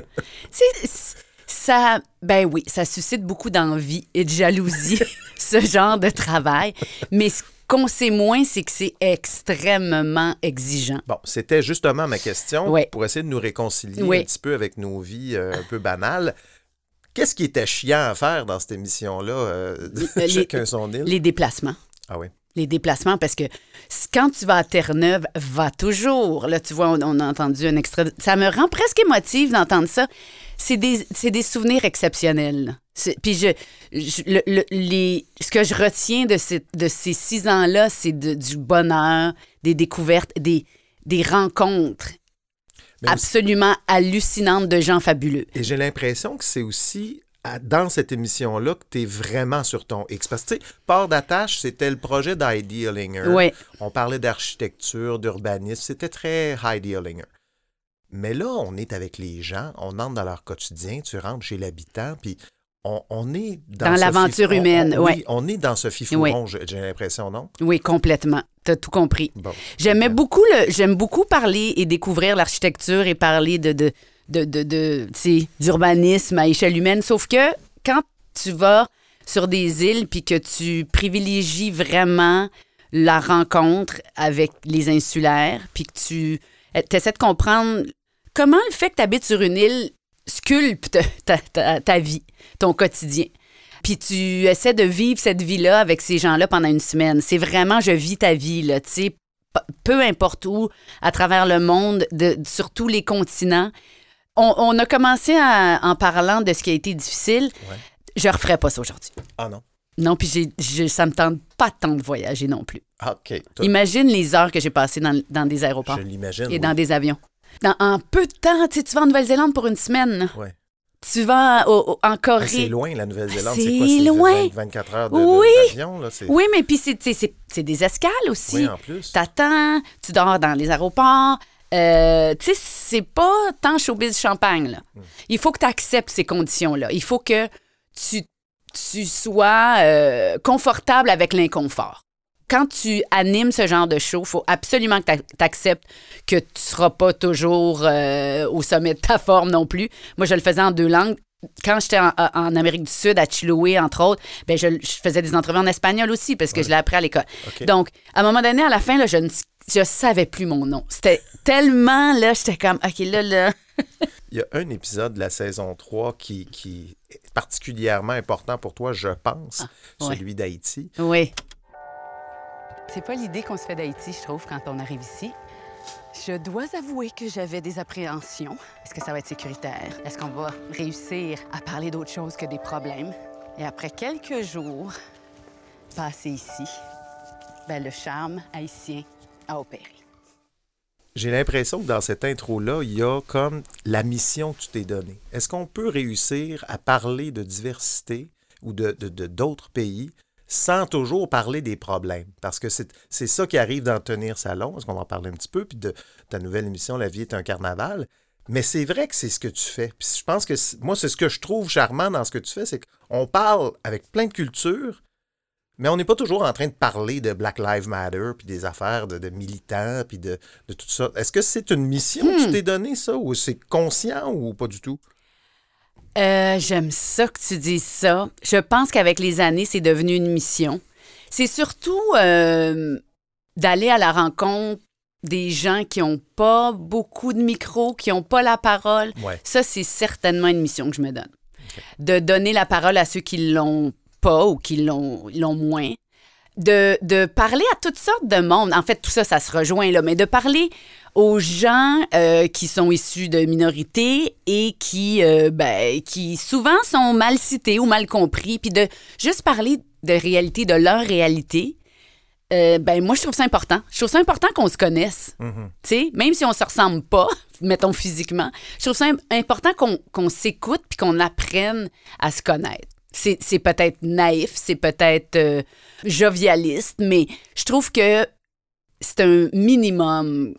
[1.47, 5.01] Ça, ben oui, ça suscite beaucoup d'envie et de jalousie,
[5.37, 6.73] ce genre de travail.
[7.11, 10.99] Mais ce qu'on sait moins, c'est que c'est extrêmement exigeant.
[11.07, 14.19] Bon, c'était justement ma question pour essayer de nous réconcilier Oui.
[14.19, 16.35] un petit peu avec nos vies euh, un peu banales.
[17.13, 21.03] Qu'est-ce qui était chiant à faire dans cette émission-là, euh, Les- chacun son île?
[21.03, 21.75] Les déplacements.
[22.09, 22.27] Ah oui.
[22.55, 23.43] Les déplacements parce que
[24.13, 26.47] quand tu vas à Terre-Neuve, va toujours.
[26.47, 28.05] Là, tu vois, on, on a entendu un extrait.
[28.17, 30.07] Ça me rend presque émotive d'entendre ça.
[30.57, 32.77] C'est des, des souvenirs exceptionnels.
[33.23, 33.47] Puis je,
[33.91, 38.11] je- le- le- les, ce que je retiens de, ces- de ces six ans-là, c'est
[38.11, 39.33] du bonheur,
[39.63, 40.65] des découvertes, des,
[41.05, 42.09] des rencontres
[43.07, 45.45] absolument hallucinantes de gens fabuleux.
[45.55, 49.85] Et j'ai l'impression que c'est aussi à- dans cette émission-là que tu es vraiment sur
[49.85, 50.27] ton X.
[50.27, 53.27] Parce que, tu sais, Port d'attache, c'était le projet d'Heidi Hollinger.
[53.29, 53.53] Ouais.
[53.79, 55.81] On parlait d'architecture, d'urbanisme.
[55.81, 57.25] C'était très Heidi Hollinger.
[58.11, 61.57] Mais là, on est avec les gens, on entre dans leur quotidien, tu rentres chez
[61.57, 62.37] l'habitant, puis
[62.83, 65.13] on, on est dans, Dans l'aventure on- humaine, ouais.
[65.17, 67.49] Oui, on est dans ce fifouron, j'ai j'ai l'impression, non?
[67.61, 68.41] Oui, complètement.
[68.65, 69.31] Tu as tout compris.
[69.35, 69.51] Bon.
[69.77, 73.91] J'aimais beaucoup le, j'aime beaucoup parler et découvrir l'architecture et parler de, de,
[74.31, 75.07] de, de, de,
[75.59, 77.01] d'urbanisme à échelle humaine.
[77.01, 77.51] Sauf que
[77.85, 78.01] quand
[78.41, 78.87] tu vas
[79.25, 82.49] sur des îles puis que tu privilégies vraiment
[82.91, 86.39] la rencontre avec les insulaires puis que tu
[86.91, 87.83] essaies de comprendre
[88.33, 89.91] comment le fait que tu habites sur une île
[90.27, 92.23] sculpte ta, ta- ta vie,
[92.59, 93.25] ton quotidien.
[93.83, 97.19] Puis tu essaies de vivre cette vie-là avec ces gens-là pendant une semaine.
[97.21, 99.15] C'est vraiment, je vis ta vie, là, tu sais,
[99.83, 100.69] peu importe où,
[101.01, 103.71] à travers le monde, de, sur tous les continents.
[104.43, 107.49] On, on a commencé à- en parlant de ce qui a été difficile.
[107.69, 107.75] Ouais.
[108.15, 109.11] Je referai pas ça aujourd'hui.
[109.37, 109.61] Ah non?
[109.97, 112.81] Non, puis j'ai, j'ai- ça me tente pas tant de voyager non plus.
[112.99, 113.41] Ah, OK.
[113.55, 116.45] Toi, Imagine les heures que j'ai passées dans, dans des aéroports je l'imagine.
[116.45, 116.59] et oui.
[116.59, 117.17] dans des avions.
[117.61, 120.29] Dans, en peu de temps, tu vas en Nouvelle-Zélande pour une semaine.
[120.37, 120.55] Ouais.
[121.11, 122.47] Tu vas au- au- en Ah, Corée.
[122.47, 123.55] c'est loin, la Nouvelle-Zélande.
[123.55, 123.87] C'est C'est quoi?
[123.87, 124.43] C'est loin.
[124.47, 125.47] 20 24 heures de, de- Oui.
[125.67, 126.09] d'avion, là?
[126.11, 128.57] c'est- Oui, mais puis c'est, c'est des escales aussi.
[128.57, 129.11] Oui, en plus.
[129.11, 131.37] T'attends, tu dors dans les aéroports.
[131.73, 134.79] Euh, tu sais, c'est pas tant showbiz champagne, là.
[134.95, 135.01] Hmm.
[135.29, 136.91] Il faut que tu acceptes ces conditions-là.
[136.91, 137.47] Il faut que
[137.95, 138.23] tu,
[138.73, 142.01] tu sois euh, confortable avec l'inconfort.
[142.49, 145.85] Quand tu animes ce genre de show, il faut absolument que tu acceptes
[146.27, 149.87] que tu seras pas toujours euh, au sommet de ta forme non plus.
[150.17, 151.15] Moi, je le faisais en deux langues.
[151.63, 155.21] Quand j'étais en, en Amérique du Sud, à Chiloé, entre autres, ben je, je faisais
[155.21, 157.25] des entrevues en espagnol aussi parce que je l'ai appris à l'école.
[157.61, 159.29] Donc, à un moment donné, à la fin, là, je ne
[159.67, 160.85] je savais plus mon nom.
[160.89, 163.53] C'était tellement, là, j'étais comme, OK, là, là.
[164.31, 168.73] Il y a un épisode de la saison 3 qui, qui est particulièrement important pour
[168.73, 169.63] toi, je pense,
[169.99, 170.15] Ah, ouais.
[170.15, 170.91] celui d'Haïti.
[170.99, 171.33] Oui.
[172.93, 175.31] C'est pas l'idée qu'on se fait d'Haïti, je trouve, quand on arrive ici.
[176.25, 178.57] Je dois avouer que j'avais des appréhensions.
[178.85, 179.89] Est-ce que ça va être sécuritaire?
[180.05, 183.13] Est-ce qu'on va réussir à parler d'autre chose que des problèmes?
[183.57, 184.91] Et après quelques jours
[185.95, 186.63] passés ici,
[187.67, 189.03] ben, le charme haïtien
[189.51, 189.83] a opéré.
[191.15, 194.85] J'ai l'impression que dans cette intro-là, il y a comme la mission que tu t'es
[194.85, 195.19] donnée.
[195.33, 198.29] Est-ce qu'on peut réussir à parler de diversité
[198.61, 198.93] ou de
[199.27, 200.11] d'autres pays
[200.47, 202.31] sans toujours parler des problèmes?
[202.39, 205.33] Parce que c'est ça qui arrive dans Tenir Salon, parce qu'on va en parler un
[205.33, 205.93] petit peu, puis de
[206.29, 208.07] ta nouvelle émission La vie est un carnaval.
[208.47, 209.91] Mais c'est vrai que c'est ce que tu fais.
[209.99, 212.51] Puis je pense que moi, c'est ce que je trouve charmant dans ce que tu
[212.51, 215.03] fais, c'est qu'on parle avec plein de cultures,
[215.77, 218.65] mais on n'est pas toujours en train de parler de Black Lives Matter, puis des
[218.65, 221.11] affaires de, de militants, puis de, de tout ça.
[221.15, 224.67] Est-ce que c'est une mission que tu t'es donnée, ça, ou c'est conscient ou pas
[224.67, 224.99] du tout?
[226.17, 228.29] Euh, J'aime ça que tu dises ça.
[228.43, 230.81] Je pense qu'avec les années, c'est devenu une mission.
[231.29, 232.99] C'est surtout euh,
[233.55, 234.81] d'aller à la rencontre
[235.23, 239.13] des gens qui n'ont pas beaucoup de micros, qui n'ont pas la parole.
[239.23, 239.39] Ouais.
[239.43, 241.29] Ça, c'est certainement une mission que je me donne.
[241.99, 245.91] De donner la parole à ceux qui l'ont pas ou qui l'ont moins.
[246.57, 248.73] De, de parler à toutes sortes de monde.
[248.73, 250.69] En fait, tout ça, ça se rejoint, là, mais de parler
[251.15, 257.13] aux gens euh, qui sont issus de minorités et qui, euh, ben, qui souvent sont
[257.13, 258.85] mal cités ou mal compris, puis de
[259.17, 261.77] juste parler de réalité, de leur réalité.
[262.51, 263.81] Euh, ben moi, je trouve ça important.
[263.89, 265.37] Je trouve ça important qu'on se connaisse.
[265.83, 267.29] Tu sais, même si on se ressemble pas,
[267.61, 272.41] mettons physiquement, je trouve ça im- important qu'on qu'on s'écoute puis qu'on apprenne à se
[272.41, 272.89] connaître.
[273.11, 275.61] C'est peut-être naïf, c'est peut-être euh,
[276.05, 278.25] jovialiste, mais je trouve que
[279.01, 280.55] c'est un minimum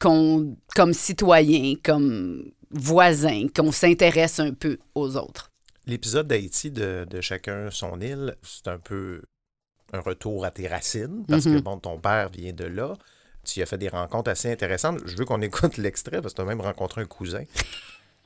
[0.00, 5.50] qu'on, comme citoyen, comme voisin, qu'on s'intéresse un peu aux autres.
[5.86, 9.22] L'épisode d'Haïti de, de Chacun son île, c'est un peu
[9.92, 11.60] un retour à tes racines, parce que, Mhm.
[11.60, 12.94] bon, ton père vient de là.
[13.44, 15.00] Tu as fait des rencontres assez intéressantes.
[15.04, 15.40] Je veux qu'on
[15.70, 17.44] écoute l'extrait, parce que tu as même rencontré un cousin.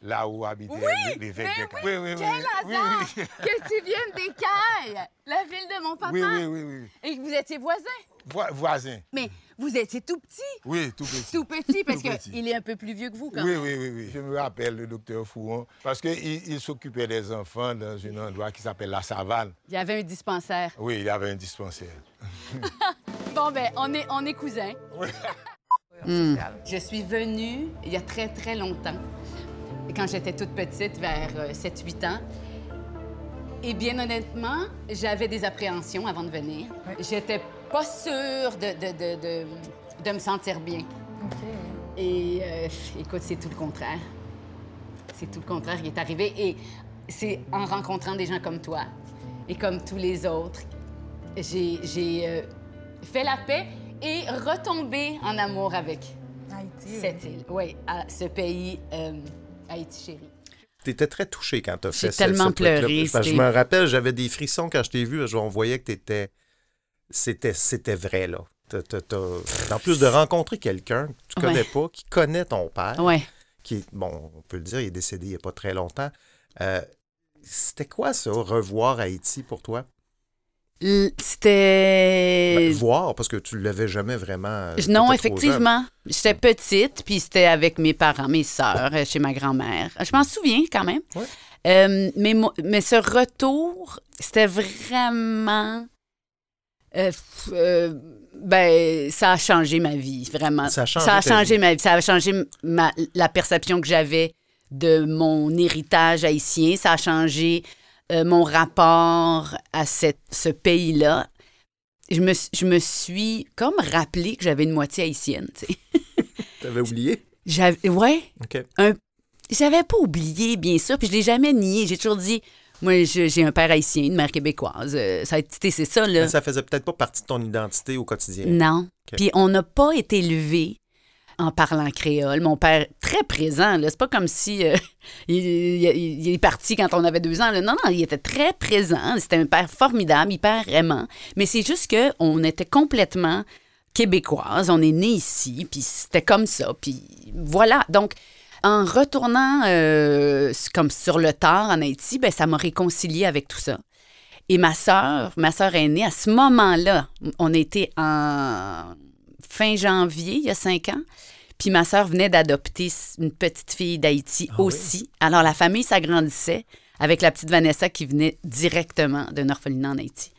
[0.03, 1.71] Là où habitaient les- les évêques.
[1.85, 2.25] Oui, oui, oui.
[2.67, 2.75] oui,
[3.17, 3.25] oui.
[3.39, 6.89] que tu viennes d'Écaille, la ville de mon papa, Oui, oui, oui, oui.
[7.03, 7.83] et que vous étiez voisins.
[8.27, 8.99] Voi- voisin.
[9.13, 11.33] Mais vous étiez tout petit, Oui, tout petit.
[11.33, 13.63] tout petit, parce qu'il est un peu plus vieux que vous, quand Oui, même.
[13.63, 14.11] oui, oui, oui.
[14.15, 18.53] Je me rappelle le docteur Fouron parce qu'il il s'occupait des enfants dans un endroit
[18.53, 19.53] qui s'appelle la Savane.
[19.69, 20.71] Il y avait un dispensaire.
[20.79, 21.89] Oui, il avait un dispensaire.
[23.35, 24.73] Bon, ben, on est, on est cousins.
[26.07, 26.37] Hmm.
[26.65, 28.95] Je suis venue il y a très, très longtemps,
[29.99, 32.19] quand j'étais toute petite, vers 7-8 ans.
[33.65, 36.67] Et bien honnêtement, j'avais des appréhensions avant de venir.
[37.01, 39.47] J'étais pas sûre de, de, de, de,
[40.05, 40.85] de me sentir bien.
[41.97, 42.69] Et euh,
[43.01, 43.99] écoute, c'est tout le contraire.
[45.15, 46.33] C'est tout le contraire qui est arrivé.
[46.39, 46.57] Et
[47.09, 48.83] c'est en rencontrant des gens comme toi
[49.49, 50.61] et comme tous les autres,
[51.37, 52.43] j'ai j'ai, euh,
[53.03, 53.67] fait la paix
[54.01, 56.01] et retombé en amour avec
[56.79, 57.45] cette île.
[57.49, 59.13] Oui, à ce pays, euh,
[59.69, 60.31] Haïti chérie.
[60.85, 62.79] Tu étais très touché quand tu as J'ai fait ce- tellement ce truc-là.
[62.79, 65.25] pleuré, Je me rappelle, j'avais des frissons quand je t'ai vu.
[65.35, 66.31] On voyait que t'étais-
[67.11, 68.45] c'était c'était vrai, là.
[68.69, 71.65] T'as- t'as- t'as- En plus de rencontrer quelqu'un que tu connais Ouais.
[71.73, 73.23] pas, qui connaît ton père, Ouais.
[73.63, 76.11] qui bon, on peut le dire, il est décédé il n'y a pas très longtemps.
[76.61, 76.81] Euh,
[77.43, 79.87] C'était quoi ça, revoir Haïti pour toi?
[80.81, 82.55] C'était.
[82.57, 84.49] Ben, voir, parce que tu l'avais jamais vraiment.
[84.49, 85.85] euh, Non, effectivement.
[86.07, 89.91] J'étais petite, puis c'était avec mes parents, mes sœurs, euh, chez ma grand-mère.
[90.01, 91.01] Je m'en souviens quand même.
[91.15, 91.25] Ouais.
[91.67, 95.87] Euh, mais, mais ce retour, c'était vraiment.
[96.97, 97.13] euh,
[97.53, 97.95] euh,
[98.41, 100.69] ben, ça a changé ma vie, vraiment.
[100.69, 101.61] Ça a changé ça a ta changé vie.
[101.61, 101.81] ma vie.
[101.81, 104.33] Ça a changé ma- la perception que j'avais
[104.71, 106.77] de mon héritage haïtien.
[106.77, 107.65] Ça a changé
[108.13, 111.29] euh, mon rapport à cette, ce pays-là.
[112.11, 115.49] Je me, je me suis comme rappelé que j'avais une moitié haïtienne.
[116.63, 117.23] T'avais oublié?
[117.45, 118.65] J'avais, ouais, OK.
[118.79, 118.95] un,
[119.51, 121.87] j'avais pas oublié, bien sûr, puis je l'ai jamais nié.
[121.87, 122.43] J'ai toujours dit,
[122.83, 124.95] moi, j'ai un père haïtien, une mère québécoise.
[124.95, 126.23] Euh, ça a été, c'est ça, là.
[126.23, 128.47] Mais ça faisait peut-être pas partie de ton identité au quotidien.
[128.47, 128.89] Non.
[129.17, 130.79] Puis on n'a pas été élevé
[131.39, 132.41] en parlant créole.
[132.41, 133.79] Mon père, très présent.
[133.83, 134.77] C'est pas comme si euh,
[135.29, 137.53] il, est parti quand on avait deux ans.
[137.53, 139.17] Non, non, il était très présent.
[139.19, 141.07] C'était un père formidable, hyper aimant.
[141.37, 143.45] Mais c'est juste qu'on était complètement
[143.95, 144.71] québécoise.
[144.71, 146.73] On est né ici, puis c'était comme ça.
[146.81, 147.03] Puis
[147.35, 147.85] voilà.
[147.89, 148.13] Donc,
[148.65, 153.61] en retournant euh, comme sur le tard en Haïti, ben, ça m'a réconcilié avec tout
[153.61, 153.79] ça.
[154.49, 158.95] Et ma sœur, ma sœur aînée, à ce moment-là, on était en
[159.49, 161.01] fin janvier, il y a cinq ans.
[161.59, 165.11] Puis ma sœur venait d'adopter une petite fille d'Haïti aussi.
[165.21, 166.65] Alors la famille s'agrandissait
[167.01, 170.31] avec la petite Vanessa qui venait directement d'un orphelinat en Haïti.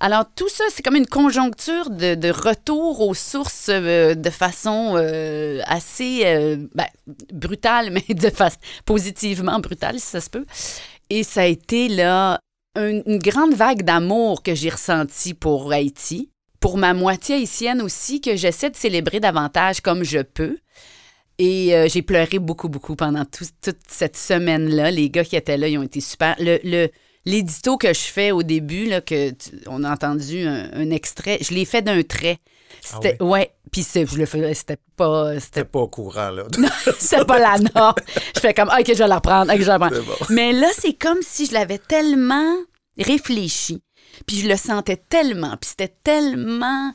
[0.00, 4.94] Alors tout ça, c'est comme une conjoncture de, de retour aux sources euh, de façon
[4.96, 6.86] euh, assez euh, ben,
[7.32, 10.44] brutale, mais de façon positivement brutale, si ça se peut.
[11.10, 12.38] Et ça a été là
[12.74, 16.30] un- une grande vague d'amour que j'ai ressentie pour Haïti,
[16.64, 20.56] pour ma moitié haïtienne aussi, que j'essaie de célébrer davantage comme je peux.
[21.38, 24.90] Et euh, j'ai pleuré beaucoup, beaucoup pendant tout- toute cette semaine-là.
[24.90, 26.34] Les gars qui étaient là, ils ont été super.
[26.38, 26.88] Le, le-
[27.26, 31.36] l'édito que je fais au début, là, que tu- on a entendu un, un extrait,
[31.42, 32.38] je l'ai fait d'un trait.
[32.80, 33.50] C'était, ouais?
[33.70, 36.44] Puis c'est- je le faisais, c'était pas, c'était pas au courant, là.
[36.98, 37.94] c'est pas la norme.
[38.36, 39.52] Je fais comme, Ah, OK, je vais la reprendre.
[39.52, 39.96] OK, je vais la reprendre.
[39.96, 40.34] C'est bon.
[40.34, 42.54] Mais là, c'est comme si je l'avais tellement
[42.98, 43.82] réfléchi.
[44.26, 45.56] Puis je le sentais tellement.
[45.56, 46.92] Puis c'était tellement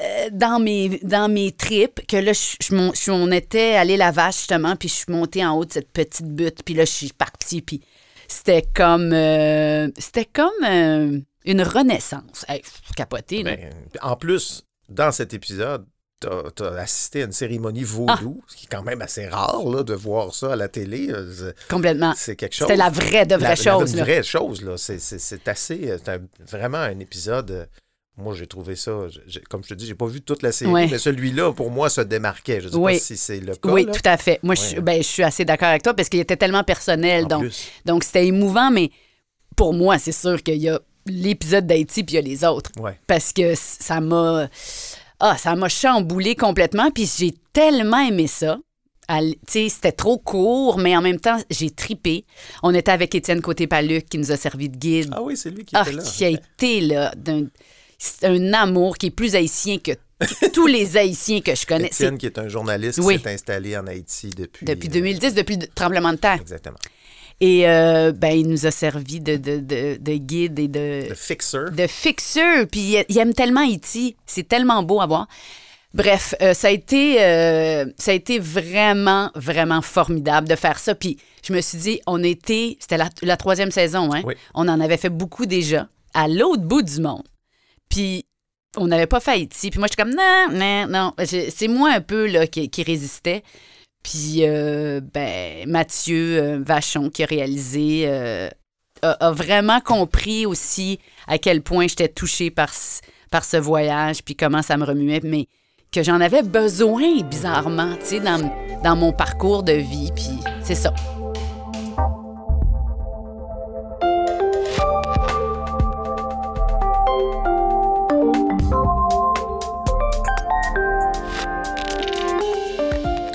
[0.00, 4.76] euh, dans, mes, dans mes tripes que là, je, on était allé la vache, justement.
[4.76, 6.62] Puis je suis montée en haut de cette petite butte.
[6.64, 7.62] Puis là, je suis partie.
[7.62, 7.80] Puis
[8.28, 9.12] c'était comme...
[9.12, 12.44] euh, c'était comme euh, une renaissance.
[12.48, 12.62] Hey,
[12.96, 13.42] capoté.
[13.44, 13.70] Ben,
[14.02, 15.86] en plus, dans cet épisode,
[16.20, 16.28] tu
[16.64, 18.44] as, assisté à une cérémonie vaudou, Ah.
[18.48, 21.08] ce qui est quand même assez rare là, de voir ça à la télé.
[21.10, 22.14] Euh, Complètement.
[22.16, 22.66] C'est quelque chose.
[22.68, 24.04] C'était la vraie de vraie La- la- chose, Une là.
[24.04, 24.76] vraie chose, là.
[24.78, 25.90] C'est- assez.
[25.90, 27.50] euh, C'est un- vraiment un épisode.
[27.50, 27.66] euh,
[28.18, 28.92] Moi, j'ai trouvé ça.
[29.50, 30.86] Comme je te dis, j'ai pas vu toute la série, Ouais.
[30.90, 32.62] mais celui-là, pour moi, se démarquait.
[32.62, 32.94] Je ne sais Oui.
[32.94, 33.68] pas si c'est le cas.
[33.68, 33.92] Oui, là.
[33.92, 34.40] tout à fait.
[34.42, 34.66] Moi, je, Ouais.
[34.68, 37.24] suis- ben, je suis assez d'accord avec toi parce qu'il était tellement personnel.
[37.26, 37.68] En donc, plus.
[37.84, 38.90] donc c'était émouvant, mais
[39.54, 42.70] pour moi, c'est sûr qu'il y a l'épisode d'Haïti puis il y a les autres.
[42.80, 42.98] Ouais.
[43.06, 44.48] Parce que ça m'a.
[45.20, 46.90] Ah, ça m'a chamboulé complètement.
[46.90, 48.58] Puis j'ai tellement aimé ça.
[49.08, 52.24] Al- Tu sais, c'était trop court, mais en même temps, j'ai tripé.
[52.62, 55.10] On était avec Étienne Côté-Paluc qui nous a servi de guide.
[55.12, 56.02] Ah oui, c'est lui qui Ah, était là.
[56.02, 57.44] qui a été là d'un
[57.98, 59.92] c'est un amour qui est plus haïtien que
[60.52, 61.86] tous les haïtiens que je connais.
[61.86, 63.16] Étienne, qui est un journaliste Oui.
[63.16, 64.66] qui s'est installé en Haïti depuis.
[64.66, 66.38] depuis euh, 2010, depuis le tremblement de terre.
[66.40, 66.76] Exactement.
[67.40, 71.14] Et euh, ben, il nous a servi de, de, de, de guide et de, Le
[71.14, 71.70] fixer.
[71.70, 72.66] de fixeur.
[72.66, 74.16] Puis il, il aime tellement Haïti.
[74.24, 75.28] C'est tellement beau à voir.
[75.92, 80.94] Bref, euh, ça, a été, euh, ça a été vraiment, vraiment formidable de faire ça.
[80.94, 84.22] Puis je me suis dit, on était, c'était la, la troisième saison, hein?
[84.24, 84.34] Oui.
[84.54, 87.22] On en avait fait beaucoup déjà, à l'autre bout du monde.
[87.88, 88.26] Puis
[88.76, 89.70] on n'avait pas fait Haïti.
[89.70, 91.12] Puis moi, je suis comme, non, non, non.
[91.24, 93.42] C'est moi un peu là, qui, qui résistait.
[94.06, 98.48] Puis, euh, ben, Mathieu euh, Vachon, qui a réalisé, euh,
[99.02, 104.76] a, vraiment compris aussi à quel point j'étais touchée par, ce voyage, puis comment ça
[104.76, 105.48] me remuait, mais
[105.90, 108.48] que j'en avais besoin, bizarrement, tu sais, dans,
[108.84, 110.94] dans mon parcours de vie, puis c'est ça.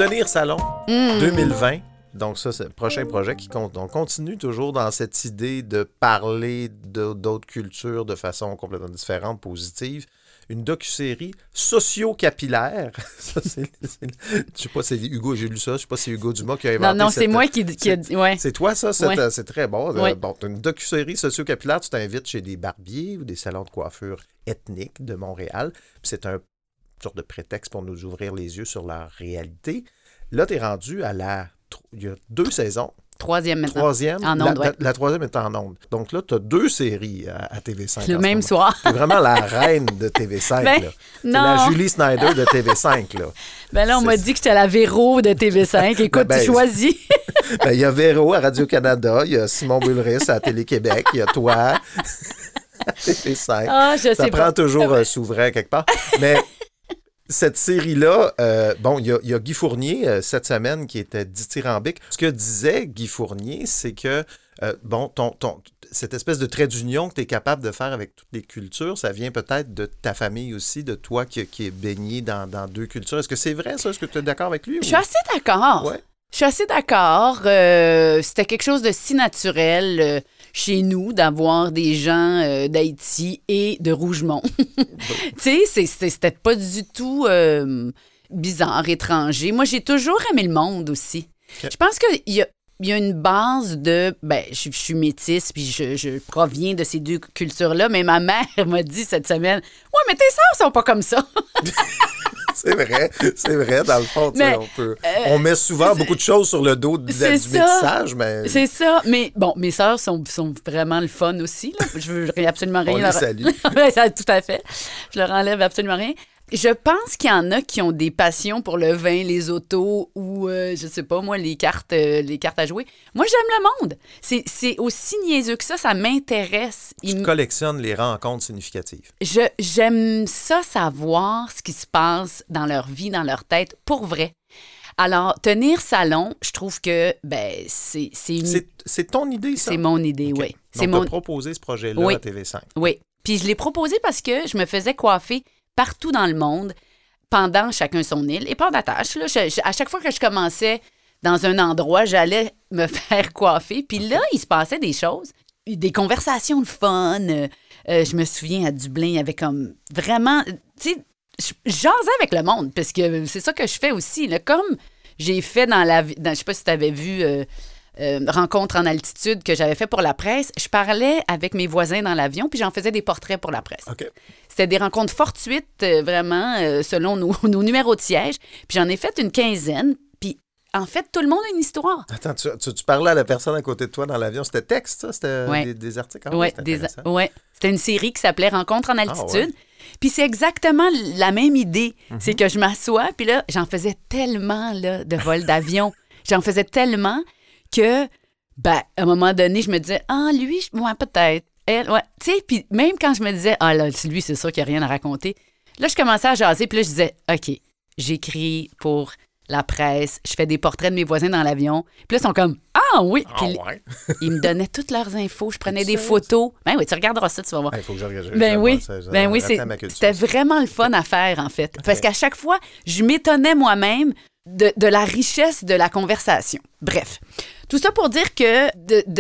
[0.02, 1.20] Tenir Salon Mm.
[1.20, 1.80] 2020.
[2.16, 3.78] Donc, ça, c'est le prochain projet qui compte.
[3.78, 10.08] On continue toujours dans cette idée de parler d'autres cultures de façon complètement différente, positive.
[10.50, 12.92] Une docu-série socio-capillaire.
[13.20, 14.10] Ça, c'est- c'est-
[14.58, 15.74] Je sais pas, c'est Hugo, j'ai lu ça.
[15.74, 17.48] Je sais pas si c'est Hugo Dumas qui a Non, inventé non, c'est cette- moi
[17.48, 18.16] qui, qui a dit.
[18.16, 18.36] Ouais.
[18.40, 18.92] C'est toi, ça?
[18.94, 19.30] C'est Ouais.
[19.30, 19.96] c'est très bon.
[19.96, 20.16] Euh, Ouais.
[20.16, 25.06] Bon, une docu-série socio-capillaire, tu t'invites chez des barbiers ou des salons de coiffure ethniques
[25.06, 25.72] de Montréal.
[25.74, 26.40] Puis C'est un
[27.16, 29.84] de prétexte pour nous ouvrir les yeux sur leur réalité.
[30.32, 31.48] Là, tu es rendu à la...
[31.94, 32.92] Il y a deux saisons.
[33.18, 33.82] Troisième maintenant.
[33.82, 34.24] Troisième.
[34.26, 34.54] En la, ouais.
[34.68, 35.76] la- la troisième est en ondes.
[35.92, 38.10] Donc là, tu as deux séries à, à TV5.
[38.12, 38.76] Le même soir.
[38.84, 40.64] T'es vraiment la reine de TV5.
[40.64, 40.90] Ben, là.
[41.24, 41.42] Non.
[41.66, 43.20] la Julie Snyder de TV5.
[43.20, 43.26] Là.
[43.74, 46.02] Ben là, on m'a dit que j'étais la Véro de TV5.
[46.02, 46.96] Écoute, Ben, tu choisis.
[47.64, 51.18] Ben, Il y a Véro à Radio-Canada, il y a Simon Bulris à Télé-Québec, il
[51.20, 53.66] y a toi à TV5.
[53.70, 54.52] Ah, je Ça sais prend pas.
[54.52, 55.86] toujours un souverain quelque part.
[56.20, 56.36] Mais
[57.32, 60.86] cette série-là, euh, bon, il y, a- il y a Guy Fournier euh, cette semaine
[60.86, 61.98] qui était dithyrambique.
[62.12, 64.24] Ce que disait Guy Fournier, c'est que,
[64.62, 67.92] euh, bon, ton, ton- cette espèce de trait d'union que tu es capable de faire
[67.94, 71.66] avec toutes les cultures, ça vient peut-être de ta famille aussi, de toi qui, qui
[71.68, 73.20] est baigné dans, dans deux cultures.
[73.20, 73.90] Est-ce que c'est vrai, ça?
[73.90, 74.78] Est-ce que tu es d'accord avec lui?
[74.82, 75.86] Je suis assez d'accord.
[75.86, 76.02] Ouais.
[76.32, 77.38] Je suis assez d'accord.
[78.24, 83.92] C'était quelque chose de si naturel chez nous d'avoir des gens euh, d'Haïti et de
[83.92, 84.42] Rougemont.
[85.42, 87.92] tu sais, c'était pas du tout euh,
[88.30, 89.52] bizarre, étranger.
[89.52, 91.28] Moi, j'ai toujours aimé le monde aussi.
[91.64, 92.48] Je pense qu'il y a,
[92.82, 94.16] il y a une base de.
[94.24, 98.20] Ben, je, je suis métisse, puis je, je proviens de ces deux cultures-là, mais ma
[98.20, 101.26] mère m'a dit cette semaine Ouais, mais tes sœurs sont pas comme ça.
[102.54, 106.16] C'est vrai, c'est vrai, dans le fond, Mais, on, peut, euh, on met souvent beaucoup
[106.16, 107.30] de choses sur le dos du ça.
[107.30, 109.02] métissage, mais C'est ça.
[109.06, 111.74] Mais bon, mes sœurs sont, sont vraiment le fun aussi.
[111.80, 111.86] Là.
[111.96, 113.14] Je veux absolument rien On les leur...
[113.14, 113.46] salue.
[113.76, 114.62] Ouais, ça, tout à fait.
[115.14, 116.14] Je leur enlève absolument rien.
[116.52, 120.12] Je pense qu'il y en a qui ont des passions pour le vin, les autos
[120.16, 122.86] ou, euh, je sais pas, moi, les cartes, euh, les cartes à jouer.
[123.16, 123.98] Moi, j'aime le monde.
[124.22, 125.78] C'est aussi niaiseux que ça.
[125.78, 126.94] Ça m'intéresse.
[127.04, 129.12] Tu collectionnes les rencontres significatives.
[129.22, 134.06] je- J'aime ça savoir ce qui se passe dans leur vie, dans leur tête, pour
[134.06, 134.34] vrai.
[134.98, 139.72] Alors, tenir salon, je trouve que ben c'est c'est une- C'est- C'est ton idée, ça?
[139.72, 140.40] c'est mon idée, OK.
[140.42, 140.56] oui.
[140.74, 142.16] C'est mon proposé ce projet-là Oui.
[142.16, 142.60] à TV5.
[142.76, 143.00] oui.
[143.24, 145.44] Puis je l'ai proposé parce que je me faisais coiffer
[145.76, 146.74] partout dans le monde
[147.30, 149.16] pendant chacun son île et pas d'attache.
[149.16, 149.26] Là,
[149.64, 150.82] à chaque fois que je commençais
[151.24, 153.84] dans un endroit, j'allais me faire coiffer.
[153.84, 155.32] Puis là, il se passait des choses,
[155.68, 157.20] des conversations de fun.
[157.22, 157.48] Euh,
[157.88, 160.44] je me souviens à Dublin, il y avait comme vraiment,
[160.80, 160.98] tu sais,
[161.66, 164.30] jasais avec le monde parce que c'est ça que je fais aussi.
[164.46, 164.78] Comme
[165.18, 167.24] j'ai fait dans la, dans, je sais pas si tu avais vu.
[167.24, 167.44] euh,
[168.02, 172.02] euh, rencontre en altitude que j'avais fait pour la presse, je parlais avec mes voisins
[172.02, 173.86] dans l'avion, puis j'en faisais des portraits pour la presse.
[174.50, 178.36] C'était des rencontres fortuites, euh, vraiment, euh, selon nos, nos numéros de siège.
[178.68, 179.96] Puis j'en ai fait une quinzaine.
[180.20, 180.38] Puis
[180.74, 182.06] en fait, tout le monde a une histoire.
[182.14, 184.44] Attends, tu, tu- tu parlais à la personne à côté de toi dans l'avion.
[184.44, 185.14] C'était texte, ça?
[185.14, 185.66] C'était Ouais.
[185.66, 186.28] des, des articles?
[186.32, 187.32] Ah, ouais.
[187.54, 189.50] C'était une série qui s'appelait Rencontre en altitude.
[189.50, 189.56] ouais.
[190.00, 190.88] Puis c'est exactement
[191.18, 191.94] la même idée.
[192.10, 192.18] Mhm.
[192.20, 195.92] C'est que je m'assois, puis là, j'en faisais tellement là, de vols d'avion.
[196.30, 197.22] j'en faisais tellement
[197.72, 198.06] que,
[198.58, 201.46] ben, à un moment donné, je me disais, ah, lui, je- ouais, peut-être.
[201.66, 202.02] Elle, ouais.
[202.24, 204.70] Tu sais, puis même quand je me disais, ah, là, lui, c'est sûr qu'il n'y
[204.70, 205.36] a rien à raconter.
[205.80, 207.52] Là, je commençais à jaser, puis là, je disais, OK,
[207.98, 209.14] j'écris pour
[209.50, 211.84] la presse, je fais des portraits de mes voisins dans l'avion.
[212.08, 213.26] Puis là, ils sont comme, ah oui.
[213.28, 213.82] Ah, Puis ouais.
[214.22, 215.52] ils me donnaient toutes leurs infos.
[215.52, 216.52] Je prenais des photos.
[216.66, 217.74] Ben oui, tu regarderas ça, tu vas voir.
[217.76, 218.32] Il faut que je regarde.
[218.38, 221.76] Ben oui, ça, ben oui, c'était vraiment le fun à faire, en fait.
[221.84, 224.14] Parce qu'à chaque fois, je m'étonnais moi-même
[224.46, 226.62] de, de la richesse de la conversation.
[226.82, 227.20] Bref,
[227.70, 228.70] tout ça pour dire que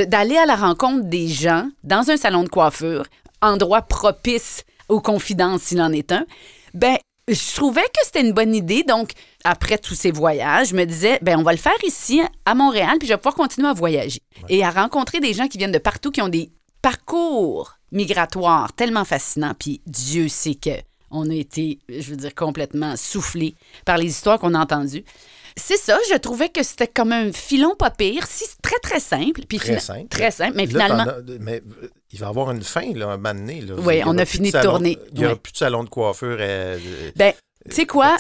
[0.06, 3.06] d'aller à la rencontre des gens dans un salon de coiffure,
[3.42, 6.26] endroit propice aux confidences s'il en est un,
[6.74, 8.84] ben je trouvais que c'était une bonne idée.
[8.84, 9.12] Donc,
[9.44, 12.98] après tous ces voyages, je me disais, ben on va le faire ici à Montréal,
[13.00, 15.78] puis je vais pouvoir continuer à voyager et à rencontrer des gens qui viennent de
[15.78, 19.54] partout, qui ont des parcours migratoires tellement fascinants.
[19.58, 20.72] Puis Dieu sait que
[21.12, 23.56] on a été, je veux dire, complètement soufflés
[23.86, 25.04] par les histoires qu'on a entendues.
[25.58, 29.42] C'est ça, je trouvais que c'était comme un filon pas pire, si très très simple.
[29.50, 30.08] Puis Très simple.
[30.10, 31.06] Très simple, mais Là, finalement.
[31.42, 33.60] mais euh, il va y avoir une fin, là, un moment donné.
[33.62, 33.76] là.
[33.78, 34.98] Oui, on a fini de tourner.
[35.14, 36.38] Il n'y aura plus de salon de coiffure.
[36.40, 36.80] euh,
[37.18, 37.34] Ben,
[37.70, 38.16] tu sais quoi?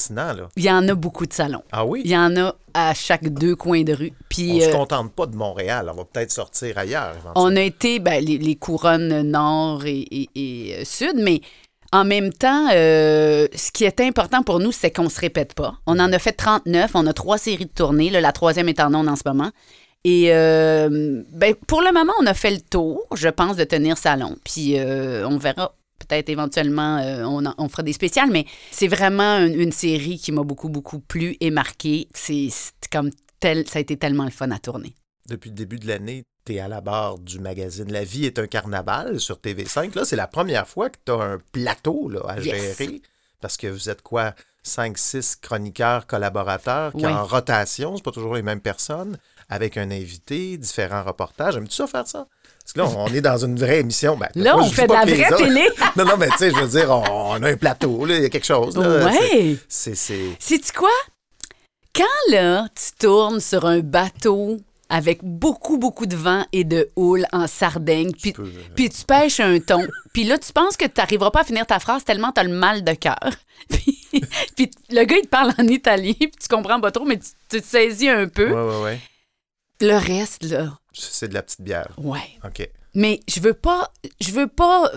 [0.58, 1.64] Il y en a beaucoup de salons.
[1.72, 2.02] Ah oui?
[2.04, 4.12] Il y en a à chaque deux coins de rue.
[4.14, 5.90] On Puis ne se euh, contente pas de Montréal.
[5.92, 7.16] On va peut-être sortir ailleurs.
[7.36, 11.40] on a été ben, les, les couronnes nord et, et- et, euh, sud, mais
[11.94, 15.76] En même temps, euh, ce qui est important pour nous, c'est qu'on se répète pas.
[15.86, 18.10] On en a fait 39, on a trois séries de tournées.
[18.10, 19.52] la troisième est en ondes en ce moment.
[20.06, 23.98] Et euh, ben, pour le moment, on a fait le tour, je pense, de tenir
[23.98, 24.38] salon.
[24.46, 26.98] Puis euh, on verra peut-être éventuellement,
[27.58, 31.36] on, fera des spéciales, mais c'est vraiment une, une série qui m'a beaucoup, beaucoup plu
[31.42, 32.08] et marqué.
[32.14, 32.50] C'est
[32.92, 34.96] comme tel, ça a été tellement le fun à tourner.
[35.30, 38.40] Depuis le début de l'année, tu es à la barre du magazine La vie est
[38.40, 39.96] un carnaval sur TV5.
[39.96, 42.78] Là, c'est la première fois que tu as un plateau là, à Yes.
[42.78, 43.02] gérer.
[43.40, 44.34] Parce que vous êtes quoi?
[44.64, 47.12] 5-6 chroniqueurs, collaborateurs qui Oui.
[47.12, 49.18] en rotation, c'est pas toujours les mêmes personnes,
[49.50, 51.56] avec un invité, différents reportages.
[51.58, 52.28] Aimes-tu ça faire ça?
[52.62, 54.16] Parce que là, on est dans une vraie émission.
[54.18, 55.68] Ben, Là, on fait de la vraie télé.
[55.98, 58.30] non, non, mais tu sais, je veux dire, on, a un plateau, il y a
[58.30, 58.78] quelque chose.
[58.78, 59.12] Ouais.
[59.18, 59.96] C'est- C'est.
[59.96, 60.90] c'est- Sais-tu quoi?
[61.96, 64.58] Quand là, tu tournes sur un bateau
[64.92, 69.04] avec beaucoup, beaucoup de vent et de houle en Sardaigne, puis peux, euh, puis tu
[69.06, 72.04] pêches un thon, puis là, tu penses que tu n'arriveras pas à finir ta phrase
[72.04, 73.32] tellement tu as le mal de cœur.
[73.70, 73.98] Puis,
[74.58, 77.30] puis le gars, il te parle en italien, puis tu comprends pas trop, mais tu,
[77.50, 78.52] tu te saisis un peu.
[78.52, 79.00] Ouais, ouais, ouais.
[79.80, 81.92] Le reste, là, C'est de la petite bière.
[81.98, 82.20] ouais.
[82.44, 82.68] OK.
[82.94, 83.94] Mais je veux pas.
[84.20, 84.92] Je veux pas.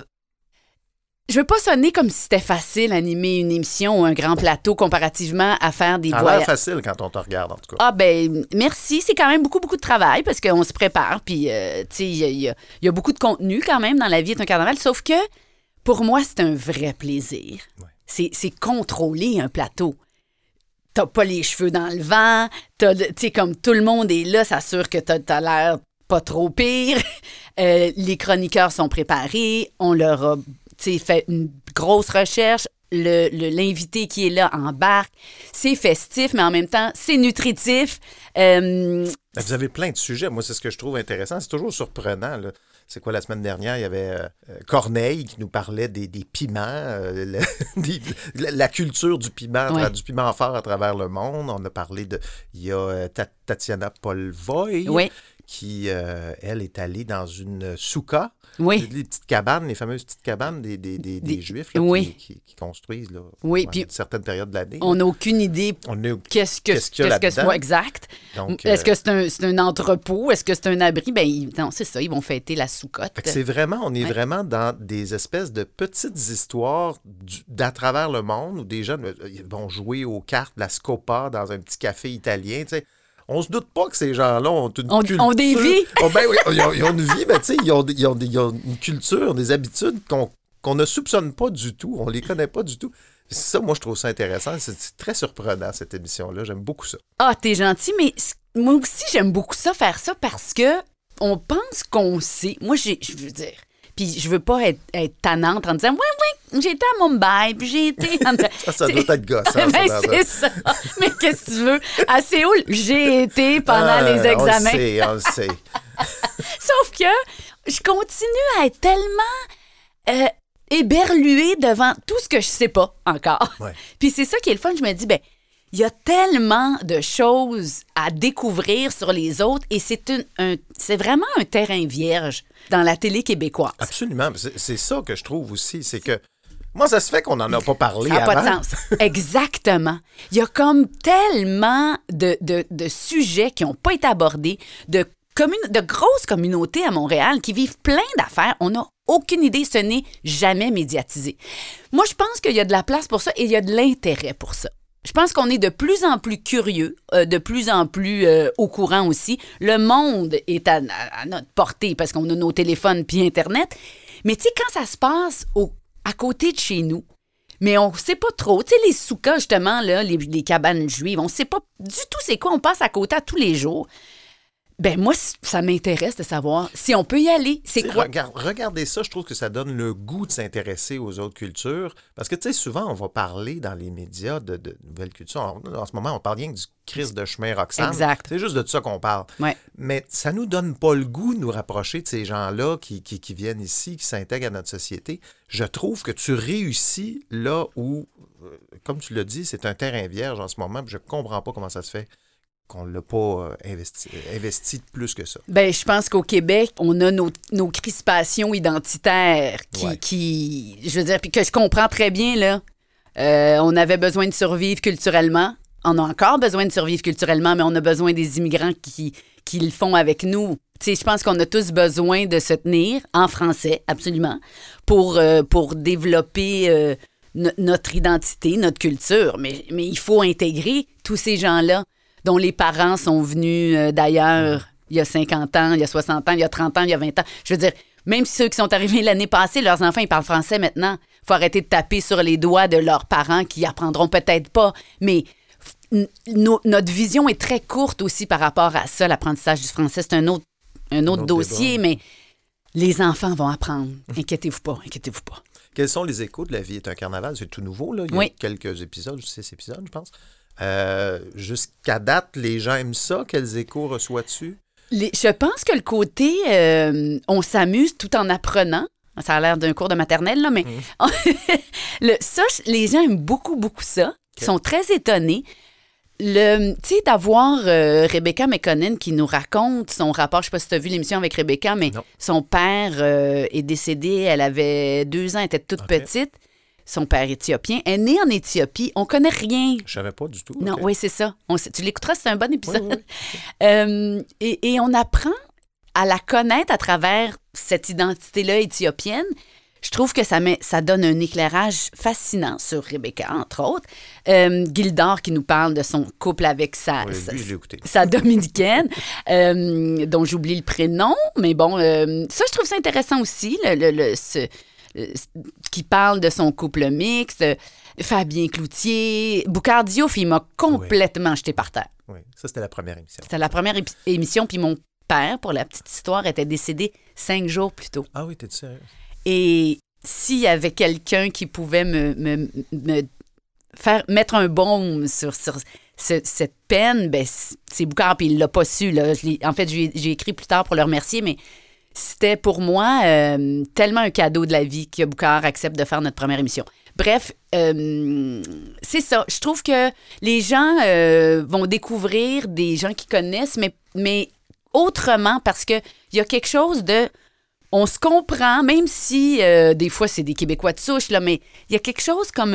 [1.31, 4.75] Je veux pas sonner comme si c'était facile animer une émission ou un grand plateau
[4.75, 6.39] comparativement à faire des voyages.
[6.39, 7.77] l'air facile quand on te regarde, en tout cas.
[7.79, 11.51] Ah ben merci, c'est quand même beaucoup beaucoup de travail parce qu'on se prépare puis
[11.51, 14.21] euh, tu sais il y, a- y y beaucoup de contenu quand même dans la
[14.21, 15.15] vie est un carnaval sauf que
[15.83, 17.59] pour moi c'est un vrai plaisir.
[17.81, 17.87] Ouais.
[18.07, 19.95] C'est c'est contrôler un plateau.
[20.93, 22.49] T'as pas les cheveux dans le vent,
[22.79, 22.87] tu
[23.19, 26.99] sais comme tout le monde est là, s'assure que t'as as, l'air pas trop pire.
[27.61, 30.37] Euh, les chroniqueurs sont préparés, on leur a
[30.85, 32.69] tu sais, fait une grosse recherche.
[32.93, 35.13] Le- le- L'invité qui est là embarque.
[35.53, 37.99] C'est festif, mais en même temps, c'est nutritif.
[38.39, 40.31] Euh, Ben, Vous avez plein de sujets.
[40.31, 41.41] Moi, c'est ce que je trouve intéressant.
[41.41, 42.37] C'est toujours surprenant.
[42.37, 42.53] là.
[42.87, 46.07] C'est quoi, la semaine dernière, il y avait euh, euh, Corneille qui nous parlait des,
[46.07, 47.41] des piments, euh, le-
[47.83, 48.01] des-
[48.53, 51.51] la, culture du piment, du piment fort à travers le monde.
[51.51, 52.21] On a parlé de.
[52.53, 55.11] Il y a euh, Ta- Tatiana Polvoy Oui.
[55.47, 58.33] Qui, euh, elle, est allée dans une souka.
[58.61, 58.89] Oui.
[58.93, 62.15] Les petites cabanes, les fameuses petites cabanes des, des, des- Juifs là, oui.
[62.17, 64.79] qui, qui- qui construisent là, Oui, puis une certaine période de l'année.
[64.81, 65.73] on n'a aucune idée
[66.05, 67.51] est- qu'est-ce que Qu'est-ce qu'il y a qu'est-ce que là-dedans?
[67.51, 68.09] c'est exact.
[68.65, 70.31] Est-ce euh, que c'est un, c'est un entrepôt?
[70.31, 71.11] Est-ce que c'est un abri?
[71.11, 72.69] Ben, ils- non, c'est ça, ils vont fêter la
[73.25, 74.11] que c'est vraiment, on est Ouais.
[74.13, 76.99] vraiment dans des espèces de petites histoires
[77.49, 81.29] d'à travers le monde où des jeunes euh, ils vont jouer aux cartes, la scopa
[81.29, 82.63] dans un petit café italien.
[82.63, 82.87] tu sais.
[83.29, 85.23] On se doute pas que ces gens-là ont une culture.
[85.23, 85.85] ont des vies.
[86.03, 88.07] Oh, ben oui, ils, ont, ils ont une vie, mais tu sais, ils ont, ils,
[88.07, 91.97] ont, ils ont une culture, des habitudes qu'on ne soupçonne pas du tout.
[91.99, 92.93] On les connaît pas du tout.
[93.31, 94.53] Ça, moi, je trouve ça intéressant.
[94.59, 96.45] C'est très surprenant, cette émission-là.
[96.45, 96.99] J'aime beaucoup ça.
[97.19, 98.13] Ah, t'es gentil, mais
[98.55, 100.81] moi aussi, j'aime beaucoup ça, faire ça, parce que
[101.21, 102.57] on pense qu'on sait.
[102.61, 103.55] Moi, j'ai- je veux dire.
[103.97, 107.55] Puis je veux pas être, être tannante en disant Oui, oui, j'ai été à Mumbai,
[107.59, 108.09] puis j'ai été.
[108.27, 109.53] en- Ça, ça doit être gossant.
[109.53, 110.51] ça, Ben, c'est ça.
[111.01, 111.81] Mais qu'est-ce que tu veux?
[112.09, 114.71] À Séoul, j'ai été pendant Ah, les examens.
[114.73, 115.49] On le sait, on le sait.
[116.61, 119.43] Sauf que je continue à être tellement
[120.11, 120.27] euh,
[120.71, 123.53] éberluée devant tout ce que je sais pas encore.
[123.61, 123.73] Ouais.
[123.99, 124.73] Puis c'est ça qui est le fun.
[124.77, 125.19] Je me dis, ben,
[125.73, 130.97] il y a tellement de choses à découvrir sur les autres et c'est un, c'est
[130.97, 133.73] vraiment un terrain vierge dans la télé québécoise.
[133.81, 134.31] Absolument.
[134.57, 135.83] C'est ça que je trouve aussi.
[135.83, 136.21] C'est que
[136.75, 138.75] moi, ça se fait qu'on n'en a pas parlé Ça n'a pas de sens.
[139.01, 139.99] Exactement.
[140.33, 144.59] Il y a comme tellement de, de- de sujets qui n'ont pas été abordés,
[144.89, 145.05] de,
[145.37, 148.55] de grosses communautés à Montréal qui vivent plein d'affaires.
[148.61, 151.37] On n'a aucune idée, ce n'est jamais médiatisé.
[151.93, 153.61] Moi, je pense qu'il y a de la place pour ça et il y a
[153.61, 154.69] de l'intérêt pour ça.
[155.07, 158.49] Je pense qu'on est de plus en plus curieux, euh, de plus en plus euh,
[158.57, 159.39] au courant aussi.
[159.61, 163.77] Le monde est à, à- à notre portée parce qu'on a nos téléphones puis Internet.
[164.25, 165.73] Mais tu sais, quand ça se passe au-
[166.05, 167.05] à côté de chez nous,
[167.61, 168.63] mais on sait pas trop.
[168.63, 172.19] Tu sais, les soukas, justement, là, les, les cabanes juives, on sait pas du tout
[172.21, 172.53] c'est quoi.
[172.53, 173.87] On passe à côté à tous les jours.
[174.81, 175.13] Ben moi,
[175.43, 177.63] ça m'intéresse de savoir si on peut y aller.
[177.65, 178.07] C'est quoi?
[178.35, 181.95] regardez ça, je trouve que ça donne le goût de s'intéresser aux autres cultures.
[182.17, 185.41] Parce que, tu sais, souvent, on va parler dans les médias de, de nouvelles cultures.
[185.41, 187.89] En, en ce moment, on parle rien que du crise de chemin Roxane.
[187.89, 188.27] Exact.
[188.29, 189.27] C'est juste de ça qu'on parle.
[189.39, 189.57] Ouais.
[189.79, 193.21] Mais ça nous donne pas le goût de nous rapprocher de ces gens-là qui, qui-
[193.21, 195.21] qui viennent ici, qui s'intègrent à notre société.
[195.49, 198.09] Je trouve que tu réussis là où,
[198.43, 198.49] euh,
[198.83, 200.83] comme tu l'as dit, c'est un terrain vierge en ce moment.
[200.87, 202.09] Je comprends pas comment ça se fait
[202.67, 205.41] qu'on ne l'a pas euh, investi, investi plus que ça.
[205.49, 209.97] Ben, je pense qu'au Québec, on a nos, nos crispations identitaires qui, Ouais.
[209.97, 212.63] qui- je veux dire, puis que je comprends très bien, là.
[213.19, 215.55] Euh, on avait besoin de survivre culturellement
[215.87, 219.13] on a encore besoin de survivre culturellement, mais on a besoin des immigrants qui,
[219.45, 220.57] qui le font avec nous.
[220.81, 224.41] Tu sais, je pense qu'on a tous besoin de se tenir en français, absolument,
[224.87, 226.95] pour, euh, pour développer euh,
[227.35, 229.37] no- notre identité, notre culture.
[229.39, 231.85] Mais, mais il faut intégrer tous ces gens-là
[232.25, 235.87] dont les parents sont venus euh, d'ailleurs il y a 50 ans, il y a
[235.87, 237.25] 60 ans, il y a 30 ans, il y a 20 ans.
[237.45, 237.73] Je veux dire,
[238.05, 240.99] même ceux qui sont arrivés l'année passée, leurs enfants, ils parlent français maintenant.
[241.01, 244.75] Il faut arrêter de taper sur les doigts de leurs parents qui apprendront peut-être pas.
[245.01, 245.25] Mais
[246.29, 250.03] no- notre vision est très courte aussi par rapport à ça, l'apprentissage du français.
[250.03, 250.45] C'est un autre,
[250.91, 251.83] un autre autre dossier, débat.
[251.89, 251.99] mais
[252.75, 253.89] les enfants vont apprendre.
[254.17, 255.43] Inquiétez-vous pas, inquiétez-vous pas.
[255.75, 256.77] Quels sont les échos de La vie?
[256.77, 257.37] Est un carnaval?
[257.37, 258.05] C'est tout nouveau, là.
[258.09, 260.11] Il y a quelques épisodes, six épisodes, je pense.
[260.61, 263.25] Euh, Jusqu'à date, les gens aiment ça.
[263.27, 264.59] Quels échos reçois-tu?
[264.93, 268.87] Je pense que le côté euh, on s'amuse tout en apprenant,
[269.25, 270.65] ça a l'air d'un cours de maternelle, là, mais
[272.01, 274.15] le, ça, les gens aiment beaucoup, beaucoup ça.
[274.39, 275.45] Ils sont très étonnés.
[276.21, 280.43] Le, tu sais, d'avoir euh, Rebecca McConnell qui nous raconte son rapport.
[280.43, 282.05] Je sais pas si tu as vu l'émission avec Rebecca, mais Non.
[282.19, 284.19] son père euh, est décédé.
[284.21, 286.33] Elle avait deux ans, elle était toute petite.
[286.87, 287.81] Son père éthiopien.
[287.87, 288.93] Est née en Éthiopie.
[288.95, 290.55] On connaît rien Je savais pas du tout.
[290.61, 291.35] non, oui, c'est ça.
[291.49, 292.83] On tu l'écouteras, c'est un bon épisode.
[292.83, 295.31] Oui, oui, Euh, et, et on apprend
[295.95, 299.25] à la connaître à travers cette identité-là éthiopienne.
[299.81, 303.87] Je trouve que ça, met, ça donne un éclairage fascinant sur Rebecca, entre autres.
[304.29, 307.15] Euh, Gildor qui nous parle de son couple avec sa, Oui,
[308.07, 308.89] dominicaine,
[309.31, 313.75] euh, dont j'oublie le prénom, mais bon, euh, ça, je trouve ça intéressant aussi, le,
[313.75, 314.49] le- le- ce-
[315.71, 317.45] qui parle de son couple mixte.
[318.01, 321.89] Fabien Cloutier, Boucard Diouf, il m'a complètement jeté par terre.
[322.09, 323.21] Oui, ça, c'était la première émission.
[323.23, 323.75] C'était la première
[324.07, 324.77] émission, puis mon
[325.09, 328.05] père, pour la petite histoire, était décédé cinq jours plus tôt.
[328.15, 328.81] Ah oui, t'es sérieux?
[329.25, 333.03] Et s'il y avait quelqu'un qui pouvait me, me- me
[333.77, 335.57] faire mettre un baume sur, sur
[335.97, 338.91] ce- cette peine, ben, c'est Boucard, puis il l'a pas su.
[338.91, 339.15] Là.
[339.15, 341.37] Je en fait, j'ai écrit plus tard pour le remercier, mais
[341.95, 346.01] c'était pour moi euh, tellement un cadeau de la vie que Boucard accepte de faire
[346.01, 346.65] notre première émission.
[346.97, 348.43] Bref, euh,
[348.83, 349.25] c'est ça.
[349.29, 349.91] Je trouve que
[350.21, 353.59] les gens euh, vont découvrir des gens qui connaissent,
[353.95, 354.31] mais,
[354.73, 355.83] autrement, parce qu'il
[356.13, 357.09] y a quelque chose de
[357.71, 361.77] on se comprend, même si des fois c'est des Québécois de souche, mais il y
[361.77, 362.55] a quelque chose comme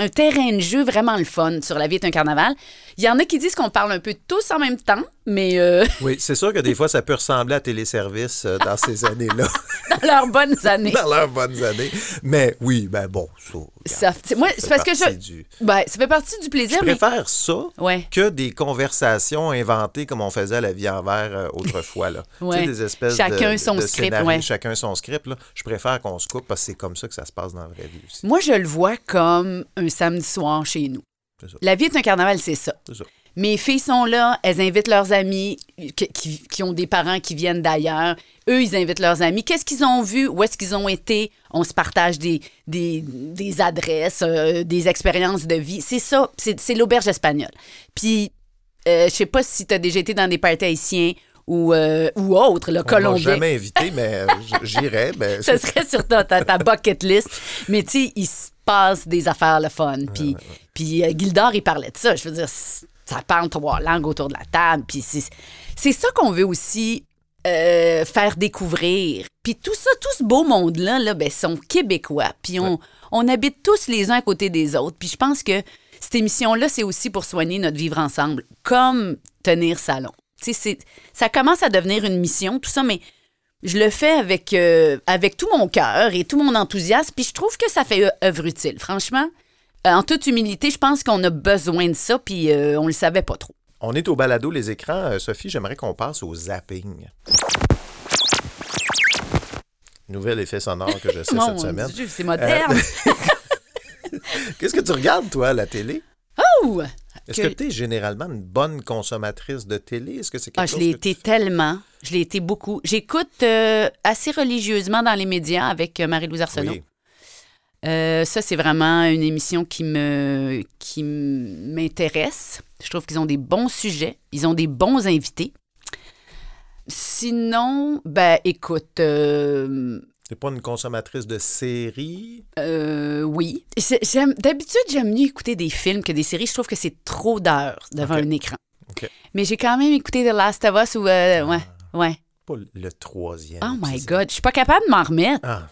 [0.00, 2.54] un terrain de jeu vraiment le fun sur La vie est un carnaval.
[2.96, 5.58] Il y en a qui disent qu'on parle un peu tous en même temps, mais
[5.58, 9.04] euh, Oui, c'est sûr que des fois, ça peut ressembler à téléservice euh, dans ces
[9.04, 9.46] années-là,
[9.90, 10.90] dans leurs bonnes années.
[10.92, 11.90] dans leurs bonnes années.
[12.22, 13.28] Mais oui, ben bon,
[13.86, 14.12] ça.
[14.14, 15.10] Ça, moi, c'est parce que je.
[15.14, 16.94] du- Ben, ça fait partie du Je plaisir, mais.
[16.96, 18.06] préfère ça Ouais.
[18.10, 22.10] que des conversations inventées comme on faisait à la vie en verre euh, autrefois.
[22.10, 22.22] Là.
[22.40, 22.56] Ouais.
[22.60, 24.40] Tu sais, des espèces Chacun de, son de script, ouais.
[24.40, 25.26] Chacun son script.
[25.26, 25.36] Là.
[25.54, 27.60] Je préfère qu'on se coupe parce que c'est comme ça que ça se passe dans
[27.62, 28.26] la vraie vie aussi.
[28.26, 31.02] Moi, je le vois comme un samedi soir chez nous.
[31.62, 32.74] La vie est un carnaval, c'est ça.
[32.86, 33.04] C'est ça.
[33.36, 35.56] Mes filles sont là, elles invitent leurs amis
[35.96, 38.16] qui, qui- qui ont des parents qui viennent d'ailleurs.
[38.48, 39.44] Eux, ils invitent leurs amis.
[39.44, 40.26] Qu'est-ce qu'ils ont vu?
[40.28, 41.30] Où est-ce qu'ils ont été?
[41.52, 45.80] On se partage des, des, des adresses, euh, des expériences de vie.
[45.80, 47.50] C'est ça, c'est l'auberge espagnole.
[47.94, 48.32] Puis,
[48.88, 51.12] euh, je sais pas si tu as déjà été dans des parties haïtiens
[51.46, 53.32] ou, euh, ou autres, le On Colombien.
[53.32, 54.26] jamais invité, mais euh,
[54.62, 55.12] j'irais.
[55.18, 55.42] Mais...
[55.42, 57.28] Ce serait sur ta, ta, bucket list.
[57.68, 59.96] Mais tu sais, il se passe des affaires le fun.
[60.14, 60.36] Puis,
[60.74, 62.14] puis euh, Gildor, il parlait de ça.
[62.16, 62.48] Je veux dire,
[63.10, 64.84] ça parle trois langues autour de la table.
[64.86, 67.04] Puis c'est ça qu'on veut aussi
[67.46, 69.26] euh, faire découvrir.
[69.42, 72.32] Puis tout ça, tout ce beau monde-là, là, ben, sont québécois.
[72.42, 72.78] Puis on,
[73.12, 74.96] on habite tous les uns à côté des autres.
[74.98, 75.62] Puis je pense que
[76.00, 80.12] cette émission-là, c'est aussi pour soigner notre vivre ensemble, comme tenir salon.
[80.42, 80.78] Tu sais, c'est-
[81.12, 83.00] ça commence à devenir une mission, tout ça, mais
[83.62, 87.32] je le fais avec, euh, avec tout mon cœur et tout mon enthousiasme, puis je
[87.34, 88.78] trouve que ça fait euh, œuvre utile.
[88.78, 89.28] Franchement,
[89.84, 93.22] en toute humilité, je pense qu'on a besoin de ça, puis euh, on le savait
[93.22, 93.54] pas trop.
[93.80, 94.92] On est au balado Les écrans.
[95.12, 97.06] Euh, Sophie, j'aimerais qu'on passe au zapping.
[100.08, 101.88] Nouvel effet sonore que j'essaie Mon cette semaine.
[101.88, 102.76] Dieu, c'est moderne.
[104.58, 106.02] Qu'est-ce que tu regardes, toi, à la télé?
[106.64, 106.82] Ouh!
[107.28, 110.16] Est-ce Que- que tu es généralement une bonne consommatrice de télé?
[110.16, 111.78] Est-ce que c'est quelque Ah, je chose l'ai que été tu- tellement.
[112.02, 112.80] Je l'ai été beaucoup.
[112.82, 116.72] J'écoute euh, assez religieusement dans les médias avec euh, Marie-Louise Arsenault.
[116.72, 116.82] Oui.
[117.86, 122.60] Euh, ça, c'est vraiment une émission qui me qui m'intéresse.
[122.82, 125.52] Je trouve qu'ils ont des bons sujets, ils ont des bons invités.
[126.88, 132.44] Sinon, ben écoute, euh, T'es pas une consommatrice de séries?
[132.58, 133.64] euh, oui.
[134.38, 136.46] D'habitude, j'aime mieux écouter des films que des séries.
[136.46, 138.56] Je trouve que c'est trop d'heures devant un écran.
[139.34, 141.60] Mais j'ai quand même écouté The Last of Us ou euh, ouais,
[141.94, 142.16] ouais.
[142.46, 143.60] Pas le troisième.
[143.62, 144.08] Oh my épisode.
[144.08, 145.40] God, je suis pas capable de m'en remettre.
[145.44, 145.68] Ah.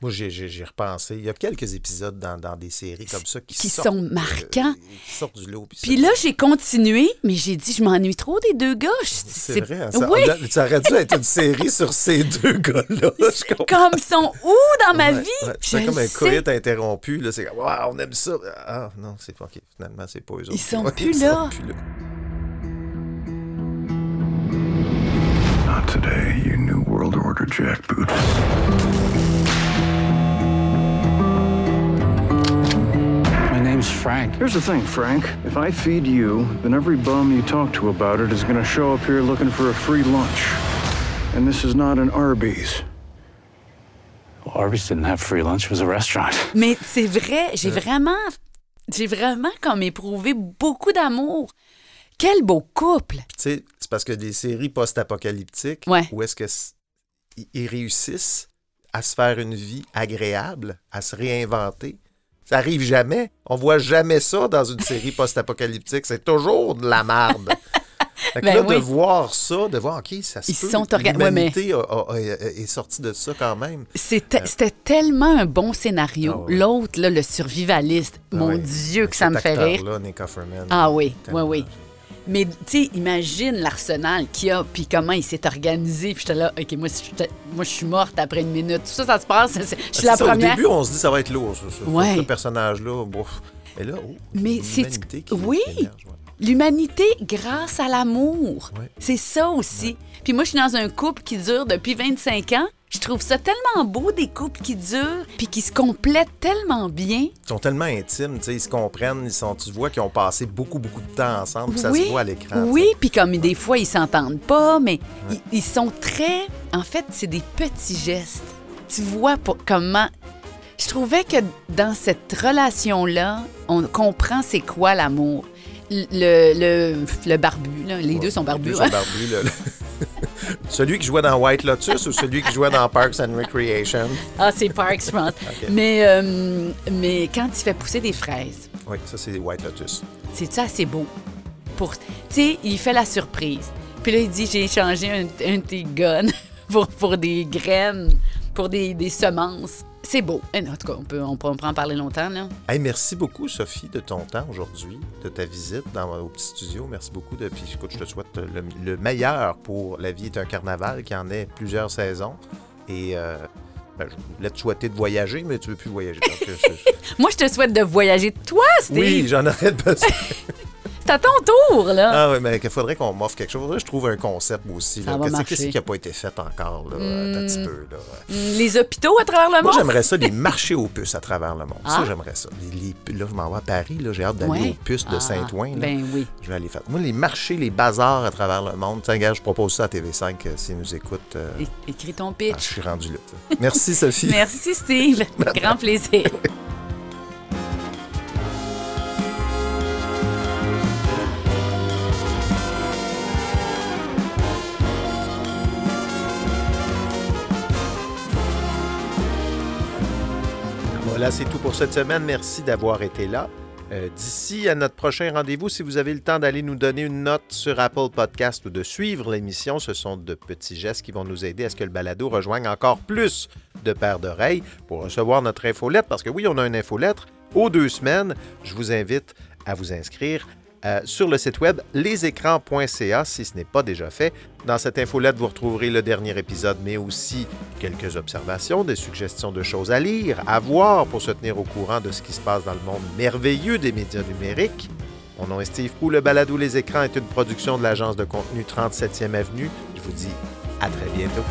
[0.00, 1.16] Moi, j'ai- repensé.
[1.16, 4.02] Il y a quelques épisodes dans, dans des séries comme ça qui, Qui sortent, sont
[4.12, 4.70] marquants.
[4.78, 5.66] euh, qui sortent du lot.
[5.82, 8.88] puis là, j'ai continué, mais j'ai dit, je m'ennuie trop des deux gars.
[9.02, 9.80] C'est vrai.
[9.82, 13.10] hein, ça, oui, on ça aurait dû être une série sur ces deux gars-là.
[13.68, 14.54] comme ils sont où
[14.88, 15.28] dans ma Ouais, vie?
[15.48, 15.52] ouais.
[15.60, 17.18] C'est comme un coït interrompu.
[17.18, 17.32] là.
[17.32, 18.36] C'est comme, Waouh, on aime ça.
[18.68, 19.60] Ah, non, c'est pas OK.
[19.76, 20.52] Finalement, c'est pas eux autres.
[20.52, 21.34] Ils sont Ouais, plus ils là.
[21.34, 21.74] sont plus là.
[25.66, 28.08] Not today, you New World Order jackboot.
[33.78, 34.34] Name's Frank.
[34.34, 35.24] Here's the thing, Frank.
[35.44, 38.92] If I feed you, then every bum you talk to about it is gonna show
[38.92, 40.40] up here looking for a free lunch.
[41.36, 42.82] And this is not an Arby's.
[44.44, 45.66] Well, Arby's didn't have free lunch.
[45.66, 46.34] It was a restaurant.
[46.56, 48.18] Mais c'est vrai, j'ai vraiment,
[48.92, 51.52] j'ai vraiment comme éprouvé beaucoup d'amour.
[52.18, 53.18] Quel beau couple!
[53.36, 56.08] Tu sais, c'est parce que des séries post-apocalyptiques, Ouais.
[56.10, 58.48] où est-ce qu'ils réussissent
[58.92, 61.96] à se faire une vie agréable, à se réinventer.
[62.48, 63.30] Ça arrive jamais.
[63.46, 66.06] On voit jamais ça dans une série post-apocalyptique.
[66.06, 67.50] C'est toujours de la merde.
[68.32, 68.74] Fait que Ben là, oui.
[68.74, 70.68] de voir ça, de voir, OK, ça se Ils peut.
[70.68, 70.92] sont
[71.24, 71.46] ouais, mais-
[72.62, 73.84] est sortie de ça quand même.
[73.94, 76.32] C'était c'était tellement un bon scénario.
[76.34, 76.56] Ah ouais.
[76.56, 78.58] L'autre, le survivaliste, Ah mon.
[78.58, 79.78] Dieu, que ça me fait rire.
[79.78, 81.64] acteur-là, Nick Offerman, Ah oui, oui, oui.
[82.28, 86.12] Mais tu sais, imagine l'arsenal qu'il y a, puis comment il s'est organisé.
[86.14, 88.82] Puis j'étais là, OK, moi, si j'étais- moi, je suis morte après une minute.
[88.84, 89.54] Tout ça, ça se passe.
[89.58, 90.52] Je suis C'est la ça, première.
[90.52, 91.90] Au début, on se dit ça va être lourd, ça, ça.
[91.90, 92.16] Ouais.
[92.16, 93.04] Ce personnage-là.
[93.78, 94.82] Mais là, oh, Mais c'est-
[95.32, 95.58] oui.
[95.66, 96.12] qui émerge, ouais.
[96.40, 98.70] L'humanité grâce à l'amour.
[98.78, 98.90] Ouais.
[98.98, 99.96] C'est ça aussi.
[100.22, 102.68] Puis moi, je suis dans un couple qui dure depuis 25 ans.
[102.90, 107.28] Je trouve ça tellement beau, des couples qui durent, puis qui se complètent tellement bien.
[107.44, 110.08] Ils sont tellement intimes, tu sais, ils se comprennent, ils sont, tu vois qu'ils ont
[110.08, 112.62] passé beaucoup, beaucoup de temps ensemble, puis ça oui, se voit à l'écran.
[112.66, 116.46] Oui, puis comme des fois, ils s'entendent pas, mais ils, ils sont très...
[116.72, 118.44] En fait, c'est des petits gestes.
[118.88, 120.08] Tu vois pour- comment...
[120.80, 125.44] Je trouvais que dans cette relation-là, on comprend c'est quoi l'amour.
[125.90, 128.74] Le, le, le barbu, là, les deux sont Les barbus.
[128.74, 129.38] sont barbus, là.
[130.68, 134.08] celui qui jouait dans White Lotus ou celui qui jouait dans Parks and Recreation?
[134.38, 135.32] Ah, c'est Parks, je pense.
[135.70, 140.02] mais, euh, mais quand il fait pousser des fraises, Oui, ça, c'est White Lotus.
[140.34, 141.06] c'est ça assez beau?
[141.76, 143.70] Pour, tu sais, il fait la surprise.
[144.02, 146.28] Puis là, il dit j'ai échangé un, un de tes guns
[146.70, 148.12] pour, pour des graines,
[148.58, 149.84] pour des, des semences.
[150.02, 150.40] C'est beau.
[150.52, 152.48] En tout cas, on peut, on peut, on peut en parler longtemps, là.
[152.68, 156.88] Hey, merci beaucoup, Sophie, de ton temps aujourd'hui, de ta visite dans, au petit studio.
[156.90, 157.36] Merci beaucoup.
[157.36, 161.04] De, puis, écoute, je te souhaite le, le meilleur pour La vie est un carnaval,
[161.04, 162.34] qui en est plusieurs saisons.
[162.88, 163.36] Et euh,
[163.96, 166.18] ben, je voulais te souhaiter de voyager, mais tu veux plus voyager.
[166.18, 166.72] Donc, euh,
[167.20, 168.98] Moi, je te souhaite de voyager toi, Steve.
[168.98, 169.94] oui, j'en aurais besoin.
[171.10, 171.28] À ton
[171.70, 172.10] tour, là.
[172.12, 173.62] Ah oui, mais il faudrait qu'on m'offre quelque chose.
[173.62, 175.02] Faudrait que je trouve un concept moi aussi.
[175.46, 176.86] Qu'est-ce qui n'a pas été fait encore?
[176.90, 176.96] Là?
[176.96, 177.86] Attends un petit peu.
[177.90, 177.96] Là?
[178.28, 179.72] Mm, Les hôpitaux à travers le Moi, monde?
[179.74, 181.78] j'aimerais ça, des marchés aux puces à travers le monde.
[181.86, 182.04] Ça, Ah.
[182.06, 182.50] j'aimerais ça.
[182.72, 183.96] Les- les- là, je m'en vais à Paris.
[184.00, 184.68] là, J'ai hâte d'aller Ouais.
[184.70, 185.76] aux puces de Ah, Saint-Ouen.
[185.78, 186.26] Ben oui.
[186.42, 186.82] Je vais aller faire.
[186.88, 189.00] Moi, les marchés, les bazars à travers le monde.
[189.02, 191.36] Tiens, gars, je propose ça à TV5 euh, s'ils nous écoutent.
[191.36, 191.50] euh,
[191.86, 192.58] Écris ton ah, pitch.
[192.58, 193.18] je suis rendu là.
[193.60, 194.28] Merci, Sophie.
[194.30, 195.24] Merci, Steve.
[195.54, 196.24] Grand plaisir.
[211.30, 212.24] C'est tout pour cette semaine.
[212.24, 213.50] Merci d'avoir été là.
[213.92, 217.22] Euh, D'ici à notre prochain rendez-vous, si vous avez le temps d'aller nous donner une
[217.22, 221.24] note sur Apple Podcast ou de suivre l'émission, ce sont de petits gestes qui vont
[221.24, 223.48] nous aider à ce que le balado rejoigne encore plus
[223.84, 226.08] de paires d'oreilles pour recevoir notre infolettre.
[226.08, 228.34] Parce que oui, on a une infolettre aux deux semaines.
[228.64, 229.34] Je vous invite
[229.66, 230.48] à vous inscrire
[230.84, 234.32] euh, sur le site web lesécrans.ca si ce n'est pas déjà fait.
[234.66, 237.46] Dans cette infolette, vous retrouverez le dernier épisode, mais aussi
[237.80, 242.00] quelques observations, des suggestions de choses à lire, à voir pour se tenir au courant
[242.00, 244.88] de ce qui se passe dans le monde merveilleux des médias numériques.
[245.38, 246.10] Mon nom est Steve Prou.
[246.10, 249.70] Le balado Les Écrans est une production de l'agence de contenu 37e Avenue.
[249.96, 250.28] Je vous dis
[250.80, 251.44] à très bientôt.